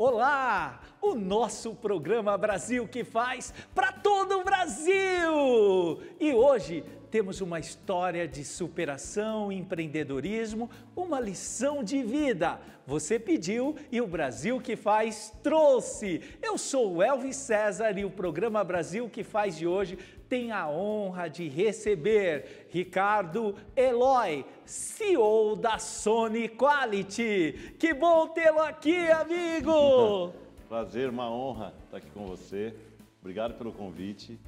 Olá! 0.00 0.80
O 1.02 1.16
nosso 1.16 1.74
programa 1.74 2.38
Brasil 2.38 2.86
que 2.86 3.02
faz 3.02 3.52
para 3.74 3.90
todo 3.90 4.38
o 4.38 4.44
Brasil! 4.44 6.00
E 6.20 6.32
hoje 6.32 6.84
temos 7.10 7.40
uma 7.40 7.58
história 7.58 8.28
de 8.28 8.44
superação, 8.44 9.50
empreendedorismo, 9.50 10.70
uma 10.94 11.18
lição 11.18 11.82
de 11.82 12.00
vida. 12.00 12.60
Você 12.86 13.18
pediu 13.18 13.74
e 13.90 14.00
o 14.00 14.06
Brasil 14.06 14.60
que 14.60 14.76
faz 14.76 15.34
trouxe. 15.42 16.22
Eu 16.40 16.56
sou 16.56 16.94
o 16.94 17.02
Elvis 17.02 17.34
César 17.34 17.98
e 17.98 18.04
o 18.04 18.10
programa 18.10 18.62
Brasil 18.62 19.10
que 19.10 19.24
faz 19.24 19.56
de 19.56 19.66
hoje 19.66 19.98
tem 20.28 20.52
a 20.52 20.68
honra 20.68 21.28
de 21.28 21.48
receber 21.48 22.68
Ricardo 22.70 23.54
Eloy, 23.74 24.44
CEO 24.64 25.56
da 25.56 25.78
Sony 25.78 26.48
Quality. 26.48 27.74
Que 27.78 27.94
bom 27.94 28.28
tê-lo 28.28 28.60
aqui, 28.60 29.10
amigo! 29.10 30.32
Prazer, 30.68 31.08
uma 31.08 31.30
honra 31.30 31.72
estar 31.84 31.96
aqui 31.96 32.10
com 32.10 32.26
você. 32.26 32.74
Obrigado 33.20 33.54
pelo 33.54 33.72
convite. 33.72 34.38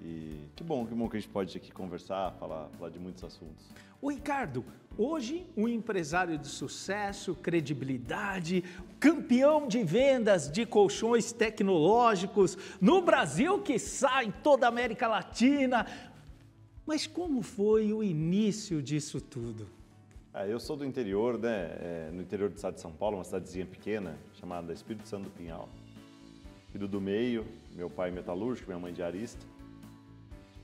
E 0.00 0.48
que 0.54 0.62
bom, 0.62 0.86
que 0.86 0.94
bom 0.94 1.08
que 1.08 1.16
a 1.16 1.20
gente 1.20 1.30
pode 1.30 1.56
aqui 1.56 1.72
conversar, 1.72 2.32
falar, 2.38 2.68
falar 2.78 2.90
de 2.90 3.00
muitos 3.00 3.24
assuntos. 3.24 3.68
O 4.00 4.10
Ricardo, 4.10 4.64
hoje 4.96 5.44
um 5.56 5.66
empresário 5.66 6.38
de 6.38 6.46
sucesso, 6.46 7.34
credibilidade, 7.34 8.62
campeão 9.00 9.66
de 9.66 9.82
vendas 9.82 10.48
de 10.48 10.64
colchões 10.64 11.32
tecnológicos 11.32 12.56
no 12.80 13.02
Brasil, 13.02 13.60
que 13.60 13.76
sai 13.76 14.26
em 14.26 14.30
toda 14.30 14.66
a 14.66 14.68
América 14.68 15.08
Latina. 15.08 15.84
Mas 16.86 17.08
como 17.08 17.42
foi 17.42 17.92
o 17.92 18.02
início 18.04 18.80
disso 18.80 19.20
tudo? 19.20 19.68
Ah, 20.32 20.46
eu 20.46 20.60
sou 20.60 20.76
do 20.76 20.84
interior, 20.84 21.36
né? 21.36 21.76
É, 21.80 22.10
no 22.12 22.22
interior 22.22 22.48
do 22.48 22.54
estado 22.54 22.74
de 22.74 22.80
São 22.80 22.92
Paulo, 22.92 23.16
uma 23.16 23.24
cidadezinha 23.24 23.66
pequena 23.66 24.16
chamada 24.34 24.72
Espírito 24.72 25.08
Santo 25.08 25.24
do 25.24 25.30
Pinhal. 25.30 25.68
Filho 26.70 26.86
do 26.86 27.00
meio, 27.00 27.44
meu 27.74 27.90
pai 27.90 28.12
metalúrgico, 28.12 28.68
minha 28.68 28.78
mãe 28.78 28.92
diarista. 28.92 29.44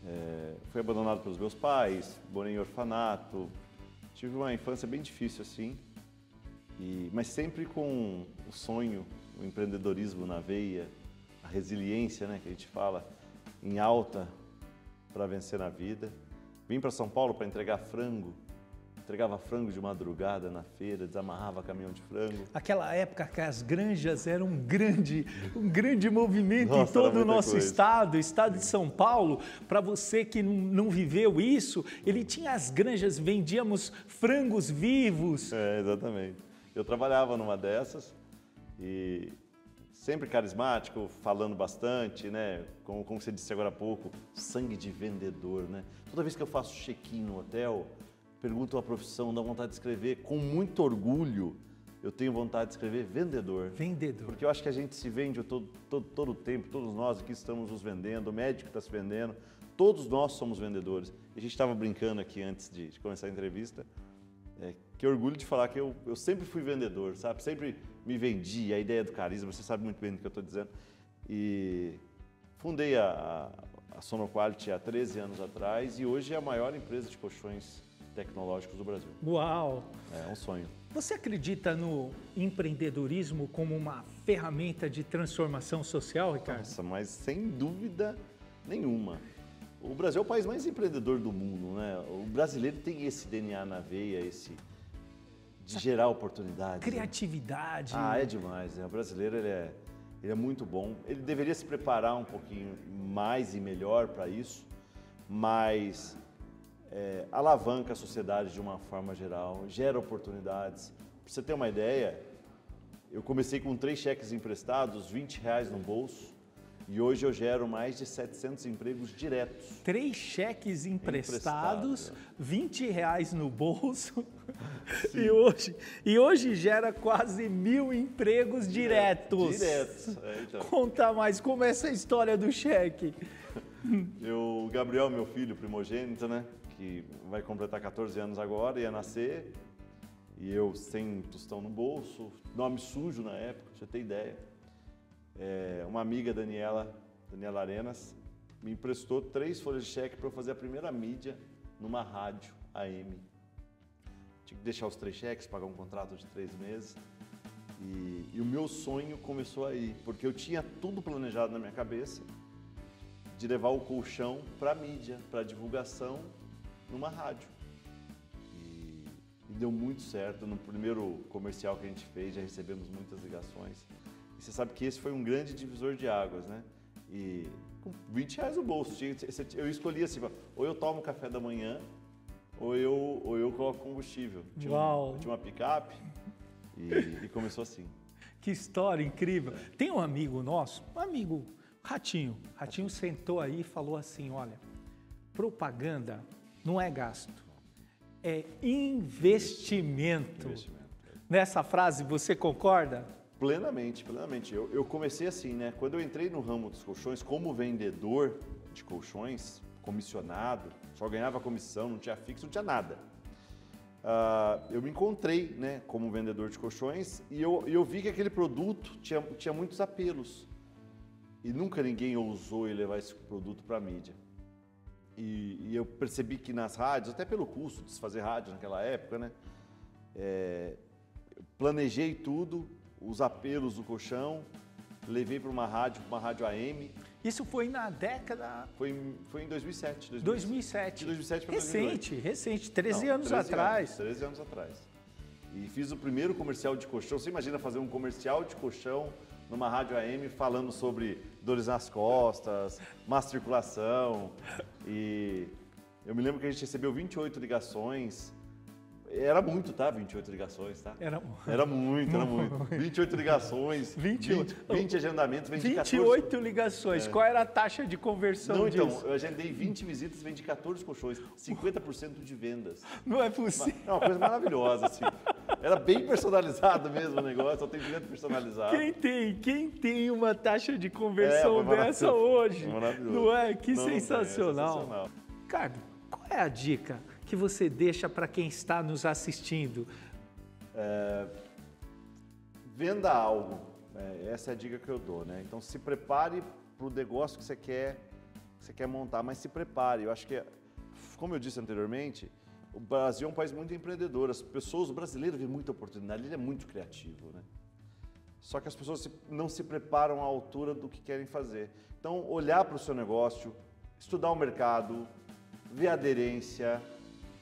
É, 0.06 0.54
fui 0.70 0.80
abandonado 0.80 1.22
pelos 1.22 1.38
meus 1.38 1.54
pais, 1.54 2.20
morei 2.30 2.54
em 2.54 2.58
orfanato, 2.58 3.48
tive 4.14 4.36
uma 4.36 4.52
infância 4.52 4.86
bem 4.86 5.00
difícil 5.00 5.42
assim, 5.42 5.78
e, 6.78 7.08
mas 7.12 7.26
sempre 7.28 7.64
com 7.64 8.26
o 8.46 8.52
sonho, 8.52 9.06
o 9.40 9.44
empreendedorismo 9.44 10.26
na 10.26 10.40
veia, 10.40 10.88
a 11.42 11.48
resiliência, 11.48 12.26
né, 12.26 12.38
que 12.42 12.48
a 12.48 12.50
gente 12.50 12.66
fala, 12.66 13.08
em 13.62 13.78
alta 13.78 14.28
para 15.12 15.26
vencer 15.26 15.58
na 15.58 15.68
vida. 15.68 16.12
Vim 16.68 16.80
para 16.80 16.90
São 16.90 17.08
Paulo 17.08 17.34
para 17.34 17.46
entregar 17.46 17.78
frango 17.78 18.34
entregava 19.04 19.36
frango 19.36 19.70
de 19.70 19.78
madrugada 19.78 20.50
na 20.50 20.62
feira, 20.62 21.06
desamarrava 21.06 21.62
caminhão 21.62 21.92
de 21.92 22.00
frango. 22.02 22.44
Aquela 22.54 22.94
época 22.94 23.26
que 23.26 23.40
as 23.40 23.60
granjas 23.60 24.26
eram 24.26 24.46
um 24.46 24.56
grande, 24.56 25.26
um 25.54 25.68
grande 25.68 26.08
movimento 26.08 26.70
Nossa, 26.70 26.90
em 26.90 26.92
todo 26.92 27.20
o 27.20 27.24
nosso 27.24 27.50
coisa. 27.50 27.66
estado, 27.66 28.18
estado 28.18 28.58
de 28.58 28.64
São 28.64 28.88
Paulo. 28.88 29.40
Para 29.68 29.82
você 29.82 30.24
que 30.24 30.42
não 30.42 30.88
viveu 30.88 31.38
isso, 31.38 31.84
ele 32.06 32.24
tinha 32.24 32.52
as 32.52 32.70
granjas, 32.70 33.18
vendíamos 33.18 33.92
frangos 34.06 34.70
vivos. 34.70 35.52
É, 35.52 35.80
exatamente. 35.80 36.38
Eu 36.74 36.82
trabalhava 36.82 37.36
numa 37.36 37.58
dessas 37.58 38.16
e 38.80 39.30
sempre 39.92 40.26
carismático, 40.28 41.08
falando 41.22 41.54
bastante, 41.54 42.30
né? 42.30 42.64
Como, 42.84 43.04
como 43.04 43.20
você 43.20 43.30
disse 43.30 43.52
agora 43.52 43.68
há 43.68 43.72
pouco, 43.72 44.10
sangue 44.32 44.78
de 44.78 44.90
vendedor, 44.90 45.68
né? 45.68 45.84
Toda 46.08 46.22
vez 46.22 46.34
que 46.34 46.42
eu 46.42 46.46
faço 46.46 46.74
check-in 46.74 47.22
no 47.22 47.38
hotel, 47.38 47.86
perguntam 48.44 48.78
a 48.78 48.82
profissão, 48.82 49.32
dá 49.32 49.40
vontade 49.40 49.68
de 49.70 49.76
escrever 49.76 50.16
com 50.16 50.36
muito 50.36 50.82
orgulho. 50.82 51.56
Eu 52.02 52.12
tenho 52.12 52.30
vontade 52.30 52.66
de 52.66 52.74
escrever 52.74 53.06
vendedor. 53.06 53.70
Vendedor. 53.70 54.26
Porque 54.26 54.44
eu 54.44 54.50
acho 54.50 54.62
que 54.62 54.68
a 54.68 54.72
gente 54.72 54.94
se 54.94 55.08
vende 55.08 55.42
todo, 55.42 55.66
todo, 55.88 56.04
todo 56.14 56.32
o 56.32 56.34
tempo, 56.34 56.68
todos 56.68 56.94
nós 56.94 57.20
aqui 57.20 57.32
estamos 57.32 57.70
nos 57.70 57.80
vendendo, 57.80 58.28
o 58.28 58.32
médico 58.34 58.68
está 58.68 58.82
se 58.82 58.90
vendendo, 58.90 59.34
todos 59.78 60.06
nós 60.06 60.32
somos 60.32 60.58
vendedores. 60.58 61.10
A 61.34 61.40
gente 61.40 61.52
estava 61.52 61.74
brincando 61.74 62.20
aqui 62.20 62.42
antes 62.42 62.68
de, 62.68 62.88
de 62.88 63.00
começar 63.00 63.28
a 63.28 63.30
entrevista. 63.30 63.86
É, 64.60 64.74
que 64.98 65.06
orgulho 65.06 65.38
de 65.38 65.46
falar 65.46 65.68
que 65.68 65.80
eu, 65.80 65.96
eu 66.04 66.14
sempre 66.14 66.44
fui 66.44 66.60
vendedor, 66.60 67.16
sabe? 67.16 67.42
Sempre 67.42 67.74
me 68.04 68.18
vendi, 68.18 68.74
a 68.74 68.78
ideia 68.78 69.02
do 69.02 69.12
carisma, 69.12 69.50
você 69.50 69.62
sabe 69.62 69.84
muito 69.84 69.98
bem 69.98 70.12
do 70.12 70.18
que 70.18 70.26
eu 70.26 70.28
estou 70.28 70.42
dizendo. 70.42 70.68
E 71.30 71.94
fundei 72.58 72.94
a, 72.94 73.50
a, 73.90 73.96
a 73.96 74.00
Sonoquality 74.02 74.70
há 74.70 74.78
13 74.78 75.18
anos 75.18 75.40
atrás 75.40 75.98
e 75.98 76.04
hoje 76.04 76.34
é 76.34 76.36
a 76.36 76.42
maior 76.42 76.74
empresa 76.76 77.08
de 77.08 77.16
colchões 77.16 77.82
tecnológicos 78.14 78.76
do 78.76 78.84
Brasil. 78.84 79.08
Uau! 79.26 79.82
É 80.12 80.30
um 80.30 80.36
sonho. 80.36 80.66
Você 80.92 81.14
acredita 81.14 81.74
no 81.74 82.10
empreendedorismo 82.36 83.48
como 83.48 83.76
uma 83.76 84.04
ferramenta 84.24 84.88
de 84.88 85.02
transformação 85.02 85.82
social, 85.82 86.32
Ricardo? 86.32 86.58
Nossa, 86.58 86.82
mas 86.82 87.08
sem 87.08 87.48
dúvida 87.48 88.16
nenhuma. 88.66 89.20
O 89.82 89.94
Brasil 89.94 90.20
é 90.20 90.22
o 90.22 90.24
país 90.26 90.46
mais 90.46 90.64
empreendedor 90.64 91.18
do 91.18 91.32
mundo, 91.32 91.76
né? 91.76 91.98
O 92.08 92.24
brasileiro 92.24 92.78
tem 92.78 93.04
esse 93.04 93.26
DNA 93.28 93.66
na 93.66 93.80
veia, 93.80 94.20
esse 94.20 94.52
de 95.66 95.78
gerar 95.78 96.08
oportunidades. 96.08 96.86
Né? 96.86 96.92
Criatividade. 96.92 97.94
Né? 97.94 98.00
Ah, 98.02 98.18
é 98.18 98.24
demais. 98.24 98.76
Né? 98.76 98.86
O 98.86 98.88
brasileiro 98.88 99.36
ele 99.36 99.48
é, 99.48 99.72
ele 100.22 100.32
é 100.32 100.34
muito 100.34 100.64
bom. 100.64 100.94
Ele 101.06 101.20
deveria 101.20 101.54
se 101.54 101.64
preparar 101.64 102.16
um 102.16 102.24
pouquinho 102.24 102.78
mais 103.08 103.54
e 103.54 103.60
melhor 103.60 104.08
para 104.08 104.28
isso, 104.28 104.64
mas 105.28 106.16
é, 106.94 107.26
alavanca 107.32 107.92
a 107.92 107.96
sociedade 107.96 108.52
de 108.52 108.60
uma 108.60 108.78
forma 108.78 109.14
geral, 109.14 109.64
gera 109.66 109.98
oportunidades. 109.98 110.92
Para 111.24 111.32
você 111.32 111.42
ter 111.42 111.52
uma 111.52 111.68
ideia, 111.68 112.18
eu 113.10 113.22
comecei 113.22 113.58
com 113.58 113.76
três 113.76 113.98
cheques 113.98 114.32
emprestados, 114.32 115.10
20 115.10 115.40
reais 115.40 115.70
no 115.70 115.78
bolso, 115.78 116.32
e 116.86 117.00
hoje 117.00 117.24
eu 117.24 117.32
gero 117.32 117.66
mais 117.66 117.96
de 117.98 118.04
700 118.06 118.66
empregos 118.66 119.10
diretos. 119.10 119.80
Três 119.82 120.14
cheques 120.14 120.84
emprestados, 120.86 122.10
Emprestado. 122.10 122.34
20 122.38 122.90
reais 122.90 123.32
no 123.32 123.48
bolso, 123.48 124.24
e 125.14 125.30
hoje, 125.30 125.74
e 126.04 126.16
hoje 126.16 126.54
gera 126.54 126.92
quase 126.92 127.48
mil 127.48 127.92
empregos 127.92 128.68
diretos. 128.68 129.58
Diretos. 129.58 130.18
É, 130.18 130.42
então. 130.42 130.60
Conta 130.60 131.12
mais 131.12 131.40
como 131.40 131.64
é 131.64 131.70
essa 131.70 131.90
história 131.90 132.36
do 132.36 132.52
cheque. 132.52 133.12
Eu, 134.22 134.64
o 134.66 134.70
Gabriel, 134.70 135.10
meu 135.10 135.26
filho 135.26 135.56
primogênito, 135.56 136.28
né? 136.28 136.44
Que 136.84 137.04
vai 137.30 137.40
completar 137.40 137.80
14 137.80 138.20
anos 138.20 138.38
agora, 138.38 138.78
ia 138.78 138.90
nascer, 138.90 139.52
e 140.38 140.52
eu 140.52 140.74
sem 140.74 141.22
tostão 141.22 141.60
no 141.62 141.70
bolso, 141.70 142.30
nome 142.54 142.78
sujo 142.78 143.22
na 143.22 143.32
época, 143.32 143.72
já 143.80 143.86
tem 143.86 144.02
ideia. 144.02 144.36
É, 145.38 145.82
uma 145.88 146.02
amiga, 146.02 146.34
Daniela, 146.34 146.94
Daniela 147.30 147.60
Arenas, 147.62 148.14
me 148.62 148.72
emprestou 148.72 149.22
três 149.22 149.60
folhas 149.60 149.86
de 149.86 149.90
cheque 149.90 150.16
para 150.16 150.26
eu 150.26 150.30
fazer 150.30 150.50
a 150.50 150.54
primeira 150.54 150.92
mídia 150.92 151.38
numa 151.80 152.02
rádio 152.02 152.52
AM. 152.74 153.18
Tinha 154.44 154.58
que 154.58 154.64
deixar 154.64 154.86
os 154.86 154.96
três 154.96 155.16
cheques, 155.16 155.46
pagar 155.46 155.64
um 155.64 155.72
contrato 155.72 156.14
de 156.16 156.26
três 156.26 156.54
meses. 156.56 156.94
E, 157.80 158.28
e 158.34 158.40
o 158.42 158.44
meu 158.44 158.68
sonho 158.68 159.16
começou 159.18 159.64
aí, 159.64 159.96
porque 160.04 160.26
eu 160.26 160.34
tinha 160.34 160.62
tudo 160.82 161.00
planejado 161.00 161.50
na 161.50 161.58
minha 161.58 161.72
cabeça 161.72 162.22
de 163.38 163.48
levar 163.48 163.70
o 163.70 163.80
colchão 163.80 164.42
para 164.58 164.74
mídia, 164.74 165.18
para 165.30 165.42
divulgação 165.42 166.20
numa 166.94 167.08
rádio. 167.08 167.48
E, 168.62 169.04
e, 169.50 169.52
deu 169.52 169.70
muito 169.70 170.00
certo. 170.00 170.46
No 170.46 170.56
primeiro 170.56 171.24
comercial 171.28 171.76
que 171.76 171.84
a 171.84 171.88
gente 171.88 172.04
fez, 172.06 172.34
já 172.34 172.40
recebemos 172.40 172.88
muitas 172.88 173.22
ligações. 173.22 173.84
E 174.38 174.42
você 174.42 174.52
sabe 174.52 174.72
que 174.72 174.84
esse 174.84 174.98
foi 175.00 175.12
um 175.12 175.22
grande 175.22 175.54
divisor 175.54 175.94
de 175.94 176.08
águas, 176.08 176.46
né? 176.46 176.62
E 177.10 177.46
com 177.82 177.92
20 178.10 178.36
reais 178.38 178.56
no 178.56 178.62
bolso, 178.62 179.04
eu 179.56 179.68
escolhi 179.68 180.02
assim, 180.02 180.20
ou 180.56 180.64
eu 180.64 180.74
tomo 180.74 181.02
café 181.02 181.28
da 181.28 181.38
manhã, 181.38 181.80
ou 182.58 182.74
eu, 182.74 182.94
ou 183.24 183.36
eu 183.36 183.52
coloco 183.52 183.80
combustível. 183.80 184.42
Tinha 184.58 184.72
Uau! 184.72 185.16
tinha 185.18 185.30
uma 185.30 185.38
picape 185.38 185.94
e, 186.76 187.24
e 187.24 187.28
começou 187.28 187.62
assim. 187.62 187.86
Que 188.40 188.50
história 188.50 189.02
incrível. 189.02 189.54
Tem 189.78 189.90
um 189.90 189.98
amigo 189.98 190.42
nosso, 190.42 190.84
um 190.94 191.00
amigo, 191.00 191.46
Ratinho. 191.82 192.36
Ratinho 192.54 192.90
sentou 192.90 193.40
aí 193.40 193.60
e 193.60 193.62
falou 193.62 193.96
assim: 193.96 194.30
olha, 194.30 194.60
propaganda 195.32 196.22
não 196.64 196.80
é 196.80 196.90
gasto, 196.90 197.44
é 198.22 198.44
investimento. 198.62 200.48
investimento. 200.48 200.84
Nessa 201.28 201.62
frase 201.62 202.02
você 202.02 202.34
concorda? 202.34 203.06
Plenamente, 203.38 204.04
plenamente. 204.04 204.54
Eu, 204.54 204.70
eu 204.72 204.84
comecei 204.84 205.26
assim, 205.26 205.52
né? 205.52 205.74
Quando 205.78 205.94
eu 205.94 206.00
entrei 206.00 206.30
no 206.30 206.40
ramo 206.40 206.70
dos 206.70 206.82
colchões 206.82 207.22
como 207.22 207.52
vendedor 207.52 208.40
de 208.72 208.82
colchões, 208.82 209.62
comissionado, 209.82 210.70
só 210.94 211.08
ganhava 211.08 211.38
comissão, 211.38 211.88
não 211.88 211.98
tinha 211.98 212.16
fixo, 212.16 212.46
não 212.46 212.50
tinha 212.50 212.62
nada. 212.62 212.98
Uh, 214.02 214.72
eu 214.72 214.82
me 214.82 214.90
encontrei 214.90 215.54
né, 215.58 215.82
como 215.86 216.10
vendedor 216.10 216.50
de 216.50 216.58
colchões 216.58 217.22
e 217.30 217.40
eu, 217.40 217.64
eu 217.66 217.82
vi 217.84 218.02
que 218.02 218.08
aquele 218.08 218.28
produto 218.28 218.98
tinha, 219.00 219.22
tinha 219.38 219.52
muitos 219.52 219.80
apelos. 219.80 220.46
E 221.42 221.52
nunca 221.52 221.82
ninguém 221.82 222.16
ousou 222.16 222.62
levar 222.64 222.98
esse 222.98 223.14
produto 223.14 223.62
para 223.64 223.76
a 223.76 223.80
mídia. 223.80 224.14
E, 225.16 225.58
e, 225.62 225.76
eu 225.76 225.86
percebi 225.86 226.36
que 226.38 226.52
nas 226.52 226.74
rádios, 226.76 227.14
até 227.14 227.24
pelo 227.24 227.46
custo 227.46 227.82
de 227.82 227.92
se 227.92 228.00
fazer 228.00 228.20
rádio 228.20 228.52
naquela 228.52 228.82
época, 228.82 229.18
né? 229.18 229.30
É, 230.16 230.74
planejei 231.56 232.14
tudo, 232.14 232.68
os 233.00 233.20
apelos 233.20 233.76
do 233.76 233.82
colchão, 233.84 234.44
levei 235.06 235.38
para 235.38 235.50
uma 235.50 235.66
rádio, 235.66 236.02
uma 236.08 236.18
rádio 236.18 236.46
AM. 236.46 236.90
Isso 237.22 237.44
foi 237.44 237.68
na 237.68 237.90
década. 237.90 238.68
Foi, 238.76 238.90
em- 238.90 239.16
foi 239.30 239.44
em 239.44 239.48
2007. 239.48 240.10
2007. 240.18 240.98
De 241.00 241.04
2007 241.06 241.46
para 241.46 241.54
Recente, 241.54 242.10
2008. 242.10 242.22
recente, 242.22 242.70
13 242.70 243.06
Não, 243.06 243.14
anos 243.14 243.28
13 243.28 243.48
atrás. 243.52 243.88
Anos, 243.90 243.96
13 243.96 244.24
anos 244.24 244.40
atrás. 244.40 244.88
E 245.54 245.68
fiz 245.68 245.92
o 245.92 245.96
primeiro 245.96 246.34
comercial 246.34 246.74
de 246.76 246.86
colchão. 246.86 247.18
Você 247.18 247.30
imagina 247.30 247.58
fazer 247.58 247.78
um 247.78 247.86
comercial 247.86 248.42
de 248.44 248.56
colchão 248.56 249.12
numa 249.54 249.68
rádio 249.68 249.96
AM 249.96 250.28
falando 250.28 250.72
sobre 250.72 251.22
dores 251.40 251.68
nas 251.68 251.88
costas, 251.88 252.80
má 253.06 253.22
circulação. 253.22 254.32
E 254.86 255.46
eu 256.04 256.12
me 256.14 256.22
lembro 256.22 256.40
que 256.40 256.46
a 256.46 256.50
gente 256.50 256.60
recebeu 256.60 256.92
28 256.92 257.38
ligações. 257.38 258.34
Era 259.16 259.40
muito, 259.40 259.72
tá? 259.72 259.92
28 259.92 260.28
ligações, 260.28 260.82
tá? 260.82 260.96
Era 260.98 261.22
Era 261.46 261.64
muito, 261.64 262.16
era 262.16 262.24
muito. 262.24 262.64
28 262.76 263.14
ligações, 263.14 263.94
28. 263.94 264.56
20, 264.68 264.76
20 264.76 264.96
agendamentos, 264.96 265.48
vendi 265.48 265.72
14. 265.72 265.96
28 265.98 266.36
ligações. 266.40 267.06
Qual 267.06 267.24
era 267.24 267.42
a 267.42 267.46
taxa 267.46 267.86
de 267.86 267.96
conversão 267.96 268.56
É. 268.56 268.58
Não, 268.58 268.66
então, 268.66 268.88
disso? 268.88 269.06
eu 269.06 269.12
agendei 269.12 269.52
20 269.52 269.84
visitas, 269.84 270.20
vendi 270.20 270.42
14 270.42 270.84
colchões, 270.84 271.22
50% 271.38 272.24
de 272.24 272.34
vendas. 272.34 272.82
Não 273.06 273.22
é 273.22 273.30
possível. 273.30 273.80
É 273.86 273.92
uma 273.92 274.00
coisa 274.00 274.18
maravilhosa, 274.18 274.86
assim. 274.86 275.04
Era 275.64 275.76
bem 275.76 276.06
personalizado 276.06 276.90
mesmo 276.90 277.18
o 277.18 277.22
negócio, 277.22 277.64
atendimento 277.64 278.06
personalizado. 278.06 278.76
Quem 278.76 278.92
tem, 278.92 279.34
quem 279.36 279.70
tem 279.70 280.10
uma 280.10 280.34
taxa 280.34 280.76
de 280.76 280.90
conversão 280.90 281.72
É, 281.72 281.76
dessa 281.86 282.12
hoje? 282.12 282.66
Maravilhoso. 282.66 283.10
Não 283.18 283.34
é? 283.34 283.54
Que 283.54 283.70
Não, 283.72 283.78
não 283.78 283.86
tem, 283.86 283.96
é 283.96 284.00
sensacional. 284.00 284.68
sensacional. 284.74 285.10
Ricardo, 285.40 285.80
qual 286.10 286.22
é 286.28 286.38
a 286.38 286.48
dica 286.48 287.00
que 287.24 287.34
você 287.34 287.70
deixa 287.70 288.10
para 288.10 288.28
quem 288.28 288.46
está 288.46 288.82
nos 288.82 289.06
assistindo? 289.06 289.88
Venda 292.76 293.10
algo. 293.10 293.58
É, 293.94 294.32
essa 294.32 294.50
é 294.50 294.52
a 294.52 294.56
dica 294.56 294.78
que 294.78 294.88
eu 294.90 294.98
dou, 294.98 295.24
né? 295.24 295.42
Então 295.46 295.62
se 295.62 295.78
prepare 295.78 296.42
para 296.76 296.86
o 296.86 296.90
negócio 296.90 297.38
que 297.38 297.44
você 297.44 297.56
quer, 297.56 297.94
que 298.58 298.66
você 298.66 298.72
quer 298.74 298.86
montar, 298.86 299.22
mas 299.22 299.38
se 299.38 299.48
prepare. 299.48 300.02
Eu 300.02 300.10
acho 300.10 300.26
que, 300.26 300.42
como 301.16 301.34
eu 301.34 301.38
disse 301.38 301.58
anteriormente, 301.58 302.30
o 302.74 302.80
Brasil 302.80 303.28
é 303.28 303.30
um 303.30 303.34
país 303.34 303.52
muito 303.52 303.72
empreendedor. 303.72 304.30
As 304.30 304.42
pessoas, 304.42 304.90
o 304.90 304.92
brasileiro 304.92 305.38
vê 305.38 305.46
muita 305.46 305.70
oportunidade, 305.70 306.24
ele 306.24 306.34
é 306.34 306.38
muito 306.38 306.66
criativo, 306.66 307.30
né? 307.32 307.40
Só 308.40 308.60
que 308.60 308.68
as 308.68 308.74
pessoas 308.74 309.08
não 309.28 309.48
se 309.48 309.62
preparam 309.62 310.20
à 310.20 310.24
altura 310.24 310.74
do 310.74 310.88
que 310.88 311.00
querem 311.00 311.24
fazer. 311.24 311.70
Então, 311.98 312.28
olhar 312.28 312.64
para 312.64 312.76
o 312.76 312.78
seu 312.78 312.94
negócio, 312.94 313.54
estudar 313.98 314.30
o 314.30 314.34
mercado, 314.34 315.08
ver 315.72 315.88
aderência, 315.88 316.82